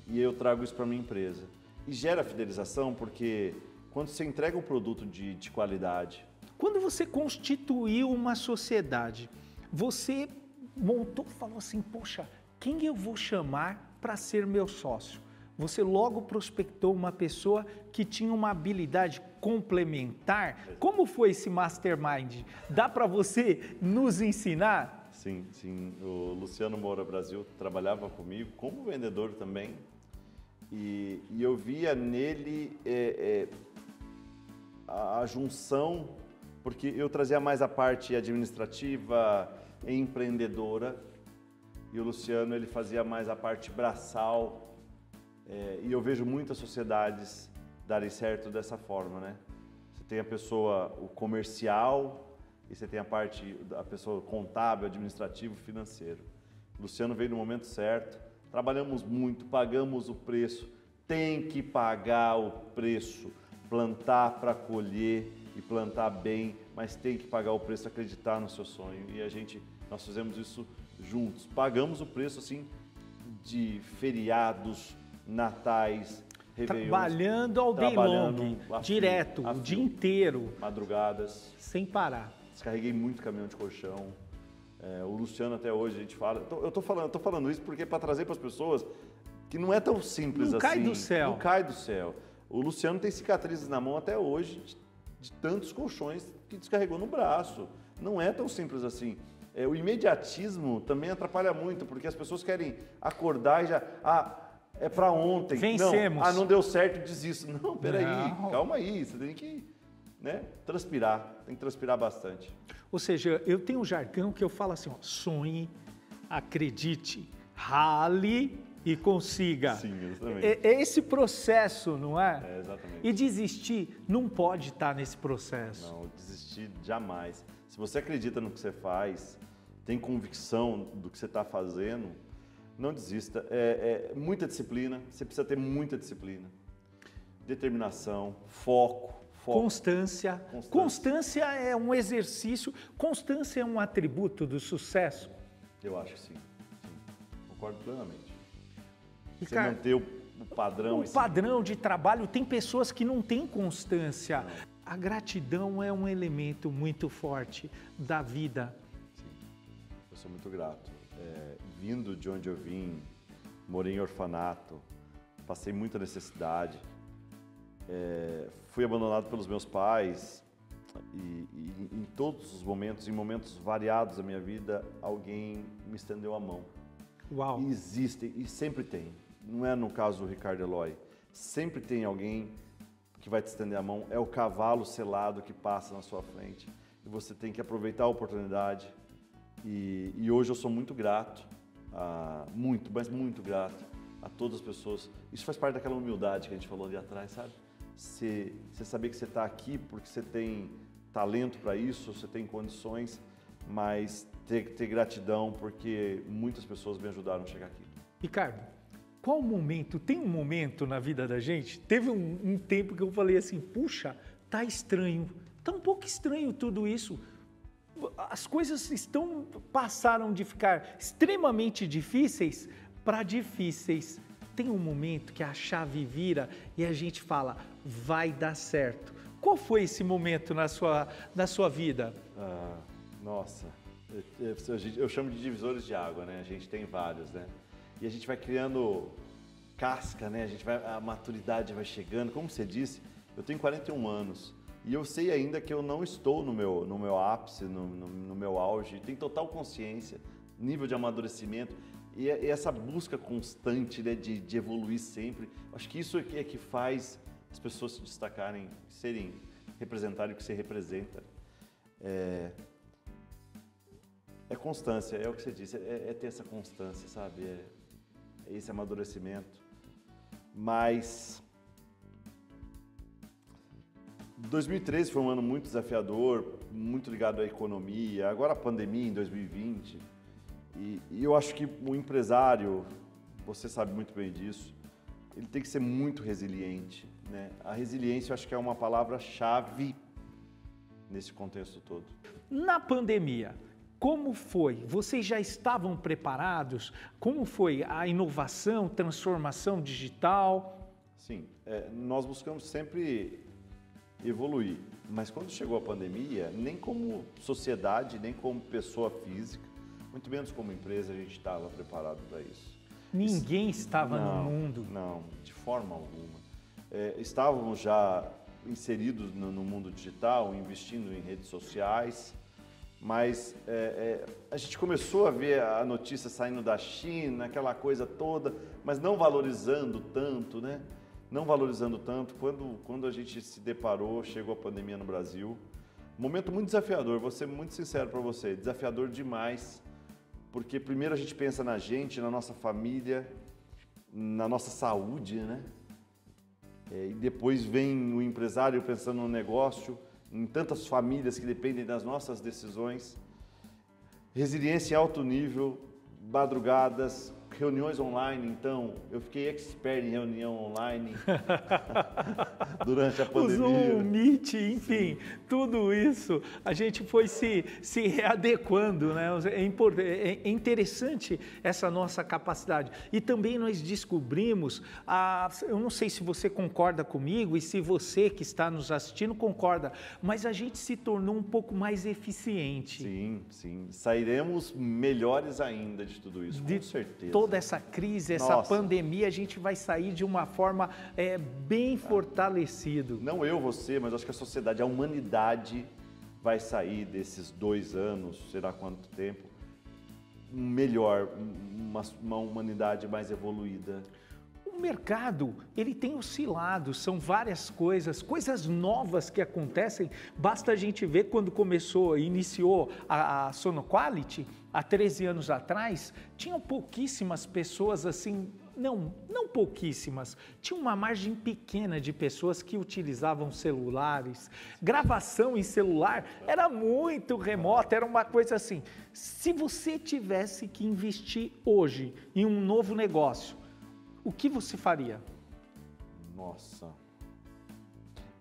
e 0.08 0.20
eu 0.20 0.34
trago 0.34 0.64
isso 0.64 0.74
para 0.74 0.86
minha 0.86 1.02
empresa. 1.02 1.44
E 1.88 1.94
gera 1.94 2.24
fidelização 2.24 2.94
porque 2.94 3.54
quando 3.92 4.10
você 4.10 4.24
entrega 4.24 4.58
um 4.58 4.62
produto 4.62 5.06
de, 5.06 5.36
de 5.36 5.52
qualidade. 5.52 6.26
Quando 6.58 6.80
você 6.80 7.06
constituiu 7.06 8.12
uma 8.12 8.36
sociedade, 8.36 9.30
você 9.72 10.28
montou, 10.80 11.26
falou 11.26 11.58
assim: 11.58 11.82
poxa, 11.82 12.28
quem 12.60 12.86
eu 12.86 12.96
vou 12.96 13.16
chamar 13.16 13.98
para 14.02 14.16
ser 14.16 14.48
meu 14.48 14.68
sócio? 14.68 15.22
Você 15.58 15.84
logo 15.84 16.22
prospectou 16.22 16.94
uma 16.94 17.12
pessoa 17.12 17.66
que 17.92 18.06
tinha 18.06 18.34
uma 18.34 18.50
habilidade 18.50 19.22
complementar. 19.42 20.70
Como 20.80 21.06
foi 21.06 21.32
esse 21.32 21.50
mastermind? 21.50 22.44
Dá 22.70 22.88
para 22.88 23.06
você 23.06 23.76
nos 23.82 24.22
ensinar? 24.22 25.10
Sim, 25.12 25.46
sim. 25.52 25.94
O 26.02 26.34
Luciano 26.34 26.78
Moura 26.78 27.04
Brasil 27.04 27.46
trabalhava 27.58 28.10
comigo 28.10 28.52
como 28.56 28.86
vendedor 28.86 29.34
também. 29.34 29.76
E, 30.72 31.22
e 31.30 31.44
eu 31.44 31.58
via 31.58 31.94
nele 31.94 32.80
é, 32.86 33.48
é, 33.48 33.48
a, 34.88 35.20
a 35.20 35.26
junção, 35.26 36.08
porque 36.64 36.88
eu 36.96 37.10
trazia 37.10 37.40
mais 37.40 37.62
a 37.62 37.68
parte 37.68 38.16
administrativa, 38.16 39.52
empreendedora, 39.88 41.02
e 41.92 42.00
o 42.00 42.04
Luciano 42.04 42.56
ele 42.56 42.68
fazia 42.68 43.04
mais 43.04 43.28
a 43.28 43.36
parte 43.36 43.72
braçal. 43.72 44.76
É, 45.48 45.80
e 45.82 45.92
eu 45.92 46.02
vejo 46.02 46.26
muitas 46.26 46.58
sociedades 46.58 47.50
darem 47.88 48.10
certo 48.10 48.50
dessa 48.50 48.78
forma, 48.78 49.20
né? 49.20 49.36
Você 49.94 50.04
tem 50.04 50.20
a 50.20 50.24
pessoa, 50.24 50.96
o 51.02 51.08
comercial, 51.08 52.38
e 52.70 52.76
você 52.76 52.88
tem 52.88 53.00
a 53.00 53.06
parte 53.06 53.54
da 53.64 53.84
pessoa 53.84 54.22
contábil, 54.22 54.86
administrativo, 54.86 55.56
financeiro. 55.56 56.24
O 56.78 56.84
Luciano 56.84 57.16
veio 57.16 57.32
no 57.32 57.36
momento 57.36 57.66
certo. 57.66 58.20
Trabalhamos 58.52 59.04
muito, 59.04 59.46
pagamos 59.46 60.08
o 60.08 60.14
preço. 60.14 60.70
Tem 61.08 61.48
que 61.48 61.64
pagar 61.64 62.38
o 62.38 62.52
preço 62.76 63.32
plantar 63.70 64.40
para 64.40 64.54
colher 64.54 65.32
e 65.56 65.62
plantar 65.62 66.10
bem, 66.10 66.58
mas 66.80 66.96
tem 66.96 67.18
que 67.18 67.28
pagar 67.28 67.52
o 67.52 67.60
preço, 67.60 67.90
acreditar 67.90 68.40
no 68.40 68.48
seu 68.48 68.64
sonho. 68.64 69.06
E 69.10 69.22
a 69.22 69.28
gente, 69.28 69.62
nós 69.92 70.06
fizemos 70.06 70.38
isso 70.38 70.66
juntos. 70.98 71.46
Pagamos 71.48 72.00
o 72.00 72.06
preço 72.06 72.40
assim 72.40 72.66
de 73.44 73.82
feriados, 74.00 74.96
natais, 75.28 76.24
Trabalhando 76.66 77.60
ao 77.60 77.74
day 77.74 77.96
long, 77.96 78.58
direto, 78.82 79.46
o 79.46 79.54
dia 79.56 79.82
inteiro. 79.82 80.54
Madrugadas. 80.60 81.54
Sem 81.58 81.86
parar. 81.86 82.34
Descarreguei 82.54 82.94
muito 82.94 83.22
caminhão 83.22 83.48
de 83.48 83.58
colchão. 83.58 84.14
É, 84.82 85.04
o 85.04 85.16
Luciano 85.16 85.56
até 85.56 85.72
hoje 85.72 85.98
a 85.98 86.00
gente 86.00 86.16
fala. 86.16 86.48
Eu 86.50 86.70
estou 86.70 86.84
falando, 86.84 87.12
tô 87.12 87.20
falando 87.20 87.52
isso 87.52 87.62
porque 87.62 87.86
para 87.86 88.00
trazer 88.00 88.24
para 88.24 88.34
as 88.34 88.40
pessoas 88.40 88.86
que 89.50 89.58
não 89.58 89.74
é 89.74 89.82
tão 89.82 90.02
simples 90.02 90.52
não 90.52 90.58
assim. 90.58 90.68
Não 90.68 90.76
cai 90.76 90.84
do 90.84 90.96
céu. 90.96 91.30
Não 91.32 91.38
cai 91.38 91.64
do 91.64 91.74
céu. 91.74 92.16
O 92.50 92.62
Luciano 92.62 93.00
tem 93.00 93.12
cicatrizes 93.12 93.68
na 93.68 93.82
mão 93.82 93.98
até 93.98 94.18
hoje 94.18 94.62
de, 94.66 94.78
de 95.22 95.32
tantos 95.34 95.74
colchões 95.74 96.26
que 96.50 96.58
descarregou 96.58 96.98
no 96.98 97.06
braço. 97.06 97.68
Não 98.02 98.20
é 98.20 98.32
tão 98.32 98.48
simples 98.48 98.84
assim. 98.84 99.18
É, 99.54 99.68
o 99.68 99.76
imediatismo 99.76 100.82
também 100.82 101.10
atrapalha 101.10 101.54
muito, 101.54 101.86
porque 101.86 102.08
as 102.08 102.16
pessoas 102.16 102.44
querem 102.44 102.76
acordar 103.02 103.64
e 103.64 103.68
já. 103.68 103.84
Ah, 104.04 104.36
é 104.80 104.90
para 104.90 105.12
ontem. 105.12 105.58
Vencemos. 105.58 106.20
Não, 106.20 106.26
ah, 106.26 106.34
não 106.34 106.46
deu 106.46 106.62
certo, 106.62 107.06
desisto. 107.06 107.48
Não, 107.62 107.76
peraí, 107.76 108.06
não. 108.06 108.50
calma 108.50 108.76
aí, 108.76 109.04
você 109.04 109.18
tem 109.18 109.34
que 109.34 109.64
né, 110.22 110.44
transpirar, 110.66 111.36
tem 111.46 111.56
que 111.56 111.60
transpirar 111.60 111.98
bastante. 111.98 112.56
Ou 112.92 113.00
seja, 113.00 113.42
eu 113.46 113.60
tenho 113.60 113.80
um 113.80 113.86
jargão 113.86 114.32
que 114.32 114.44
eu 114.44 114.50
falo 114.50 114.74
assim: 114.74 114.90
ó, 114.90 114.96
sonhe, 115.02 115.70
acredite, 116.30 117.30
rale 117.54 118.64
e 118.86 118.96
consiga. 118.96 119.76
Sim, 119.76 119.94
exatamente. 120.12 120.46
É, 120.46 120.60
é 120.64 120.82
esse 120.82 121.02
processo, 121.02 121.98
não 121.98 122.20
é? 122.20 122.42
É, 122.44 122.60
exatamente. 122.60 123.08
E 123.08 123.14
desistir 123.14 124.02
não 124.08 124.30
pode 124.30 124.70
estar 124.70 124.96
nesse 124.96 125.18
processo. 125.18 125.94
Não, 125.94 126.08
desistir 126.16 126.72
jamais. 126.84 127.46
Se 127.70 127.78
você 127.78 128.00
acredita 128.00 128.40
no 128.40 128.50
que 128.50 128.60
você 128.60 128.72
faz, 128.72 129.38
tem 129.86 130.00
convicção 130.00 130.90
do 130.96 131.10
que 131.10 131.18
você 131.18 131.26
está 131.26 131.44
fazendo, 131.44 132.10
não 132.78 132.94
desista. 132.94 133.46
É, 133.50 134.12
é, 134.12 134.16
muita 134.16 134.48
disciplina, 134.48 135.02
você 135.12 135.26
precisa 135.26 135.46
ter 135.46 135.58
muita 135.58 135.98
disciplina. 135.98 136.50
Determinação, 137.46 138.36
foco, 138.48 139.14
foco. 139.34 139.62
Constância. 139.62 140.42
Constância. 140.52 140.72
Constância 140.72 141.46
é 141.46 141.76
um 141.76 141.94
exercício, 141.94 142.74
constância 142.98 143.62
é 143.62 143.66
um 143.66 143.80
atributo 143.80 144.46
do 144.46 144.60
sucesso. 144.60 145.30
Eu 145.84 145.98
acho 145.98 146.14
que 146.14 146.20
sim. 146.20 146.34
sim. 146.36 146.42
Concordo 147.50 147.78
plenamente. 147.84 148.29
Você 149.40 149.56
manter 149.56 149.96
o, 149.96 150.04
o 150.40 150.46
padrão. 150.46 151.00
O 151.00 151.10
padrão 151.10 151.64
de 151.64 151.76
trabalho, 151.76 152.28
tem 152.28 152.44
pessoas 152.44 152.92
que 152.92 153.06
não 153.06 153.22
têm 153.22 153.48
constância. 153.48 154.42
Não. 154.42 154.70
A 154.86 154.98
gratidão 154.98 155.84
é 155.84 155.94
um 155.94 156.08
elemento 156.08 156.72
muito 156.72 157.10
forte 157.10 157.70
da 157.98 158.22
vida. 158.22 158.76
Sim, 159.16 159.24
eu 160.12 160.18
sou 160.18 160.32
muito 160.32 160.50
grato. 160.50 160.92
É, 161.20 161.56
vindo 161.80 162.16
de 162.16 162.30
onde 162.30 162.50
eu 162.50 162.56
vim, 162.56 163.02
morei 163.68 163.94
em 163.94 164.00
orfanato, 164.00 164.82
passei 165.46 165.72
muita 165.72 166.00
necessidade, 166.00 166.80
é, 167.88 168.48
fui 168.68 168.84
abandonado 168.84 169.30
pelos 169.30 169.46
meus 169.46 169.66
pais 169.66 170.44
e, 171.14 171.48
e, 171.54 171.90
em 171.94 172.06
todos 172.16 172.54
os 172.54 172.64
momentos, 172.64 173.08
em 173.08 173.12
momentos 173.12 173.58
variados 173.58 174.18
da 174.18 174.24
minha 174.24 174.40
vida, 174.40 174.84
alguém 175.02 175.66
me 175.86 175.96
estendeu 175.96 176.34
a 176.34 176.40
mão. 176.40 176.62
Uau! 177.32 177.62
E 177.62 177.70
existe, 177.70 178.34
e 178.36 178.48
sempre 178.48 178.84
tem 178.84 179.14
não 179.50 179.66
é 179.66 179.76
no 179.76 179.90
caso 179.90 180.20
do 180.20 180.26
Ricardo 180.26 180.62
Eloy. 180.62 180.96
Sempre 181.32 181.82
tem 181.82 182.06
alguém 182.06 182.52
que 183.20 183.30
vai 183.30 183.42
te 183.42 183.48
estender 183.48 183.78
a 183.78 183.82
mão, 183.82 184.06
é 184.10 184.18
o 184.18 184.26
cavalo 184.26 184.86
selado 184.86 185.42
que 185.42 185.54
passa 185.54 185.94
na 185.94 186.02
sua 186.02 186.22
frente. 186.22 186.68
E 187.06 187.10
você 187.10 187.34
tem 187.34 187.52
que 187.52 187.60
aproveitar 187.60 188.06
a 188.06 188.08
oportunidade. 188.08 188.92
E, 189.66 190.14
e 190.16 190.32
hoje 190.32 190.52
eu 190.52 190.56
sou 190.56 190.72
muito 190.72 190.94
grato, 190.94 191.46
a, 191.94 192.46
muito, 192.54 192.92
mas 192.92 193.10
muito 193.10 193.42
grato 193.42 193.84
a 194.22 194.30
todas 194.30 194.60
as 194.60 194.62
pessoas. 194.62 195.10
Isso 195.34 195.46
faz 195.46 195.58
parte 195.58 195.76
daquela 195.76 195.96
humildade 195.96 196.48
que 196.48 196.54
a 196.54 196.58
gente 196.58 196.68
falou 196.68 196.88
ali 196.88 196.96
atrás, 196.96 197.32
sabe? 197.32 197.54
Você, 197.96 198.54
saber 198.86 199.10
que 199.10 199.18
você 199.18 199.26
está 199.26 199.44
aqui 199.44 199.78
porque 199.78 200.08
você 200.08 200.22
tem 200.22 200.72
talento 201.12 201.58
para 201.60 201.76
isso, 201.76 202.14
você 202.14 202.28
tem 202.28 202.48
condições, 202.48 203.20
mas 203.68 204.26
ter, 204.48 204.76
ter 204.76 204.88
gratidão 204.88 205.52
porque 205.52 206.24
muitas 206.28 206.64
pessoas 206.64 206.98
me 206.98 207.10
ajudaram 207.10 207.44
a 207.44 207.48
chegar 207.48 207.66
aqui. 207.66 207.84
Ricardo, 208.22 208.60
qual 209.22 209.42
momento? 209.42 210.00
Tem 210.00 210.18
um 210.18 210.28
momento 210.28 210.88
na 210.88 211.00
vida 211.00 211.28
da 211.28 211.40
gente? 211.40 211.80
Teve 211.80 212.10
um, 212.10 212.40
um 212.44 212.58
tempo 212.58 212.96
que 212.96 213.04
eu 213.04 213.12
falei 213.12 213.38
assim: 213.38 213.60
puxa, 213.60 214.16
tá 214.50 214.64
estranho, 214.64 215.30
tá 215.64 215.72
um 215.72 215.80
pouco 215.80 216.06
estranho 216.06 216.54
tudo 216.54 216.88
isso. 216.88 217.20
As 218.18 218.48
coisas 218.48 218.90
estão 218.92 219.46
passaram 219.74 220.32
de 220.32 220.46
ficar 220.46 220.96
extremamente 220.98 221.86
difíceis 221.86 222.70
para 223.04 223.24
difíceis. 223.24 224.22
Tem 224.56 224.70
um 224.70 224.78
momento 224.78 225.34
que 225.34 225.44
a 225.44 225.54
chave 225.54 226.06
vira 226.06 226.50
e 226.78 226.86
a 226.86 226.94
gente 226.94 227.22
fala: 227.22 227.58
vai 227.84 228.32
dar 228.32 228.56
certo. 228.56 229.14
Qual 229.42 229.58
foi 229.58 229.84
esse 229.84 230.04
momento 230.04 230.54
na 230.54 230.68
sua, 230.68 231.08
na 231.36 231.48
sua 231.48 231.70
vida? 231.70 232.14
Ah, 232.38 232.78
nossa, 233.24 233.68
eu, 234.14 234.24
eu, 234.40 234.56
eu 234.98 235.10
chamo 235.10 235.30
de 235.30 235.42
divisores 235.42 235.86
de 235.86 235.94
água, 235.94 236.26
né? 236.26 236.40
A 236.40 236.44
gente 236.44 236.70
tem 236.70 236.86
vários, 236.86 237.32
né? 237.32 237.46
E 238.02 238.08
a 238.08 238.10
gente 238.10 238.26
vai 238.26 238.38
criando 238.38 239.10
casca, 239.78 240.30
né? 240.30 240.44
A 240.44 240.48
gente 240.48 240.64
vai, 240.64 240.76
a 240.86 241.00
maturidade 241.00 241.74
vai 241.74 241.86
chegando. 241.86 242.32
Como 242.32 242.50
você 242.50 242.66
disse, 242.66 243.02
eu 243.36 243.44
tenho 243.44 243.58
41 243.60 244.08
anos 244.08 244.54
E 244.86 244.94
eu 244.94 245.06
sei 245.06 245.32
ainda 245.32 245.62
que 245.62 245.74
eu 245.74 245.82
não 245.82 246.04
estou 246.04 246.44
no 246.44 246.54
meu, 246.54 246.86
no 246.86 246.98
meu 246.98 247.18
ápice, 247.18 247.64
no, 247.66 247.88
no, 247.88 248.08
no 248.08 248.36
meu 248.36 248.58
auge. 248.58 249.00
Tenho 249.00 249.18
total 249.18 249.48
consciência, 249.48 250.20
nível 250.58 250.88
de 250.88 250.94
amadurecimento 250.94 251.76
e, 252.16 252.26
e 252.26 252.48
essa 252.48 252.72
busca 252.72 253.18
constante 253.18 254.04
né, 254.04 254.16
de, 254.16 254.40
de 254.40 254.58
evoluir 254.58 255.00
sempre. 255.00 255.50
Acho 255.72 255.88
que 255.88 256.00
isso 256.00 256.18
é 256.18 256.24
que, 256.24 256.38
é 256.38 256.44
que 256.44 256.58
faz 256.58 257.20
as 257.52 257.60
pessoas 257.60 257.94
se 257.94 258.02
destacarem, 258.02 258.70
serem, 258.88 259.34
representarem 259.80 260.34
o 260.34 260.38
que 260.38 260.44
você 260.44 260.54
representa. 260.54 261.24
É, 262.02 262.52
é 264.50 264.56
constância, 264.56 265.16
é 265.16 265.30
o 265.30 265.34
que 265.34 265.42
você 265.42 265.52
disse, 265.52 265.78
é, 265.78 266.10
é 266.10 266.14
ter 266.14 266.28
essa 266.28 266.44
constância, 266.44 267.08
sabe? 267.08 267.44
É, 267.44 267.66
esse 268.50 268.72
amadurecimento. 268.72 269.62
Mas 270.54 271.42
2013 274.48 275.12
foi 275.12 275.22
um 275.22 275.30
ano 275.30 275.42
muito 275.42 275.64
desafiador, 275.64 276.60
muito 276.72 277.12
ligado 277.12 277.42
à 277.42 277.46
economia, 277.46 278.30
agora 278.30 278.54
a 278.54 278.56
pandemia 278.56 279.08
em 279.08 279.14
2020. 279.14 280.00
E, 280.78 281.02
e, 281.12 281.24
eu 281.24 281.36
acho 281.36 281.54
que 281.54 281.66
o 281.66 281.96
empresário, 281.96 282.86
você 283.46 283.68
sabe 283.68 283.94
muito 283.94 284.14
bem 284.14 284.32
disso, 284.32 284.74
ele 285.36 285.48
tem 285.48 285.62
que 285.62 285.68
ser 285.68 285.80
muito 285.80 286.24
resiliente. 286.24 287.08
Né? 287.30 287.50
A 287.64 287.74
resiliência 287.74 288.32
eu 288.32 288.34
acho 288.34 288.48
que 288.48 288.56
é 288.56 288.58
uma 288.58 288.76
palavra-chave 288.76 289.96
nesse 291.10 291.34
contexto 291.34 291.82
todo. 291.82 292.06
Na 292.50 292.80
pandemia, 292.80 293.56
como 294.00 294.34
foi? 294.34 294.76
Vocês 294.86 295.26
já 295.26 295.40
estavam 295.40 295.98
preparados? 295.98 296.94
Como 297.20 297.44
foi 297.44 297.84
a 297.84 298.08
inovação, 298.08 298.88
transformação 298.88 299.82
digital? 299.82 300.90
Sim, 301.18 301.46
é, 301.66 301.90
nós 301.92 302.26
buscamos 302.26 302.66
sempre 302.66 303.44
evoluir. 304.24 304.78
Mas 305.10 305.30
quando 305.30 305.52
chegou 305.52 305.78
a 305.78 305.82
pandemia, 305.82 306.50
nem 306.52 306.78
como 306.78 307.26
sociedade, 307.42 308.20
nem 308.20 308.32
como 308.32 308.62
pessoa 308.62 309.10
física, 309.10 309.68
muito 310.12 310.30
menos 310.30 310.52
como 310.52 310.72
empresa, 310.72 311.12
a 311.12 311.16
gente 311.16 311.32
estava 311.32 311.68
preparado 311.70 312.20
para 312.30 312.42
isso. 312.42 312.80
Ninguém 313.12 313.70
estava 313.70 314.20
não, 314.20 314.44
no 314.44 314.52
mundo. 314.52 314.88
Não, 314.90 315.24
de 315.44 315.52
forma 315.52 315.96
alguma. 315.96 316.40
É, 316.92 317.16
estávamos 317.18 317.80
já 317.80 318.24
inseridos 318.66 319.34
no, 319.34 319.52
no, 319.52 319.64
mundo 319.64 319.92
digital, 319.92 320.54
investindo 320.54 321.12
em 321.14 321.22
redes 321.22 321.48
sociais, 321.48 322.36
mas 323.02 323.56
é, 323.68 323.72
é, 323.72 324.26
a 324.52 324.58
gente 324.58 324.78
começou 324.78 325.28
a 325.28 325.32
ver 325.32 325.62
a 325.62 325.86
notícia 325.86 326.30
saindo 326.30 326.62
da 326.62 326.78
China, 326.78 327.46
aquela 327.46 327.74
coisa 327.74 328.06
toda, 328.06 328.54
mas 328.84 329.00
não 329.00 329.18
valorizando 329.18 330.02
tanto, 330.14 330.60
né? 330.62 330.82
não 331.32 331.46
valorizando 331.46 331.98
tanto. 332.00 332.36
Quando, 332.36 332.80
quando 332.84 333.06
a 333.06 333.12
gente 333.12 333.42
se 333.42 333.60
deparou, 333.60 334.24
chegou 334.24 334.54
a 334.54 334.58
pandemia 334.58 334.98
no 334.98 335.06
Brasil, 335.06 335.58
momento 336.18 336.52
muito 336.52 336.66
desafiador, 336.68 337.20
vou 337.20 337.32
ser 337.32 337.46
muito 337.46 337.74
sincero 337.74 338.10
para 338.10 338.20
você, 338.20 338.56
desafiador 338.56 339.10
demais, 339.10 339.82
porque 340.52 340.80
primeiro 340.80 341.14
a 341.14 341.18
gente 341.18 341.34
pensa 341.36 341.64
na 341.64 341.78
gente, 341.78 342.20
na 342.20 342.32
nossa 342.32 342.54
família, 342.54 343.32
na 344.12 344.48
nossa 344.48 344.70
saúde, 344.70 345.40
né? 345.40 345.64
É, 346.92 347.08
e 347.10 347.14
depois 347.14 347.64
vem 347.64 348.14
o 348.16 348.22
empresário 348.22 348.82
pensando 348.82 349.22
no 349.22 349.28
negócio, 349.28 349.98
em 350.32 350.46
tantas 350.46 350.86
famílias 350.88 351.40
que 351.40 351.46
dependem 351.46 351.86
das 351.86 352.04
nossas 352.04 352.40
decisões. 352.40 353.18
Resiliência 354.34 354.96
em 354.96 354.98
alto 354.98 355.24
nível, 355.24 355.80
madrugadas, 356.22 357.34
reuniões 357.60 358.00
online, 358.00 358.48
então, 358.48 358.94
eu 359.12 359.20
fiquei 359.20 359.50
expert 359.50 360.06
em 360.06 360.12
reunião 360.12 360.56
online 360.56 361.14
durante 362.86 363.22
a 363.22 363.26
pandemia. 363.26 363.66
O 363.66 363.70
Zoom, 363.70 364.04
Meet, 364.04 364.54
enfim, 364.54 364.80
Sim. 364.80 365.18
tudo 365.48 365.94
isso, 365.94 366.42
a 366.64 366.72
gente 366.72 367.04
foi 367.04 367.28
se, 367.28 367.66
se 367.82 368.08
readequando, 368.08 369.14
né? 369.14 369.28
É, 369.52 369.66
é, 370.02 370.40
é 370.46 370.50
interessante 370.50 371.38
essa 371.62 371.92
nossa 371.92 372.24
capacidade. 372.24 372.92
E 373.12 373.20
também 373.20 373.60
nós 373.60 373.82
descobrimos, 373.82 374.82
a, 375.06 375.50
eu 375.64 375.80
não 375.80 375.90
sei 375.90 376.10
se 376.10 376.24
você 376.24 376.50
concorda 376.50 377.04
comigo 377.04 377.58
e 377.58 377.62
se 377.62 377.82
você 377.82 378.30
que 378.30 378.42
está 378.42 378.72
nos 378.72 378.90
assistindo 378.90 379.36
concorda, 379.36 379.92
mas 380.22 380.46
a 380.46 380.54
gente 380.54 380.78
se 380.78 380.96
tornou 380.96 381.36
um 381.36 381.44
pouco 381.44 381.76
mais 381.76 382.06
eficiente. 382.06 383.04
Sim, 383.04 383.42
sim. 383.50 383.88
Sairemos 383.92 384.72
melhores 384.72 385.60
ainda 385.60 386.06
de 386.06 386.22
tudo 386.22 386.46
isso, 386.46 386.62
de 386.62 386.76
com 386.76 386.82
certeza 386.82 387.49
toda 387.50 387.58
essa 387.58 387.80
crise, 387.80 388.36
essa 388.36 388.58
Nossa. 388.58 388.70
pandemia, 388.70 389.26
a 389.26 389.32
gente 389.32 389.58
vai 389.58 389.76
sair 389.76 390.14
de 390.14 390.24
uma 390.24 390.46
forma 390.46 390.92
é, 391.18 391.36
bem 391.36 391.98
fortalecido. 391.98 393.18
Não 393.20 393.44
eu, 393.44 393.60
você, 393.60 394.00
mas 394.00 394.14
acho 394.14 394.24
que 394.24 394.30
a 394.30 394.34
sociedade, 394.36 394.84
a 394.84 394.86
humanidade 394.86 395.84
vai 396.44 396.60
sair 396.60 397.06
desses 397.06 397.50
dois 397.50 397.96
anos, 397.96 398.52
será 398.52 398.72
quanto 398.72 399.10
tempo, 399.16 399.50
melhor, 400.52 401.28
uma, 401.76 402.04
uma 402.22 402.38
humanidade 402.38 403.08
mais 403.08 403.32
evoluída. 403.32 404.04
O 404.64 404.80
mercado, 404.80 405.56
ele 405.76 405.96
tem 405.96 406.16
oscilado, 406.16 406.94
são 406.94 407.20
várias 407.20 407.72
coisas, 407.72 408.22
coisas 408.22 408.68
novas 408.68 409.32
que 409.32 409.42
acontecem. 409.42 410.12
Basta 410.38 410.74
a 410.74 410.76
gente 410.76 411.04
ver 411.04 411.26
quando 411.26 411.50
começou, 411.50 412.16
iniciou 412.16 412.92
a, 413.10 413.48
a 413.48 413.52
Sonoquality, 413.54 414.46
há 414.74 414.84
13 414.84 415.26
anos 415.26 415.50
atrás, 415.50 416.14
tinham 416.38 416.60
pouquíssimas 416.60 417.46
pessoas 417.46 418.06
assim, 418.06 418.52
não, 418.76 419.14
não 419.30 419.48
pouquíssimas, 419.48 420.38
tinha 420.62 420.80
uma 420.80 420.96
margem 420.96 421.36
pequena 421.36 422.00
de 422.00 422.14
pessoas 422.14 422.62
que 422.62 422.78
utilizavam 422.78 423.52
celulares. 423.52 424.50
Gravação 424.82 425.58
em 425.58 425.64
celular 425.64 426.26
era 426.48 426.70
muito 426.70 427.36
remota, 427.36 427.96
era 427.96 428.06
uma 428.06 428.24
coisa 428.24 428.56
assim. 428.56 428.82
Se 429.12 429.52
você 429.52 430.00
tivesse 430.00 430.68
que 430.68 430.86
investir 430.86 431.52
hoje 431.66 432.14
em 432.34 432.46
um 432.46 432.62
novo 432.62 432.96
negócio, 432.96 433.58
o 434.24 434.32
que 434.32 434.48
você 434.48 434.78
faria? 434.78 435.22
Nossa. 436.36 436.88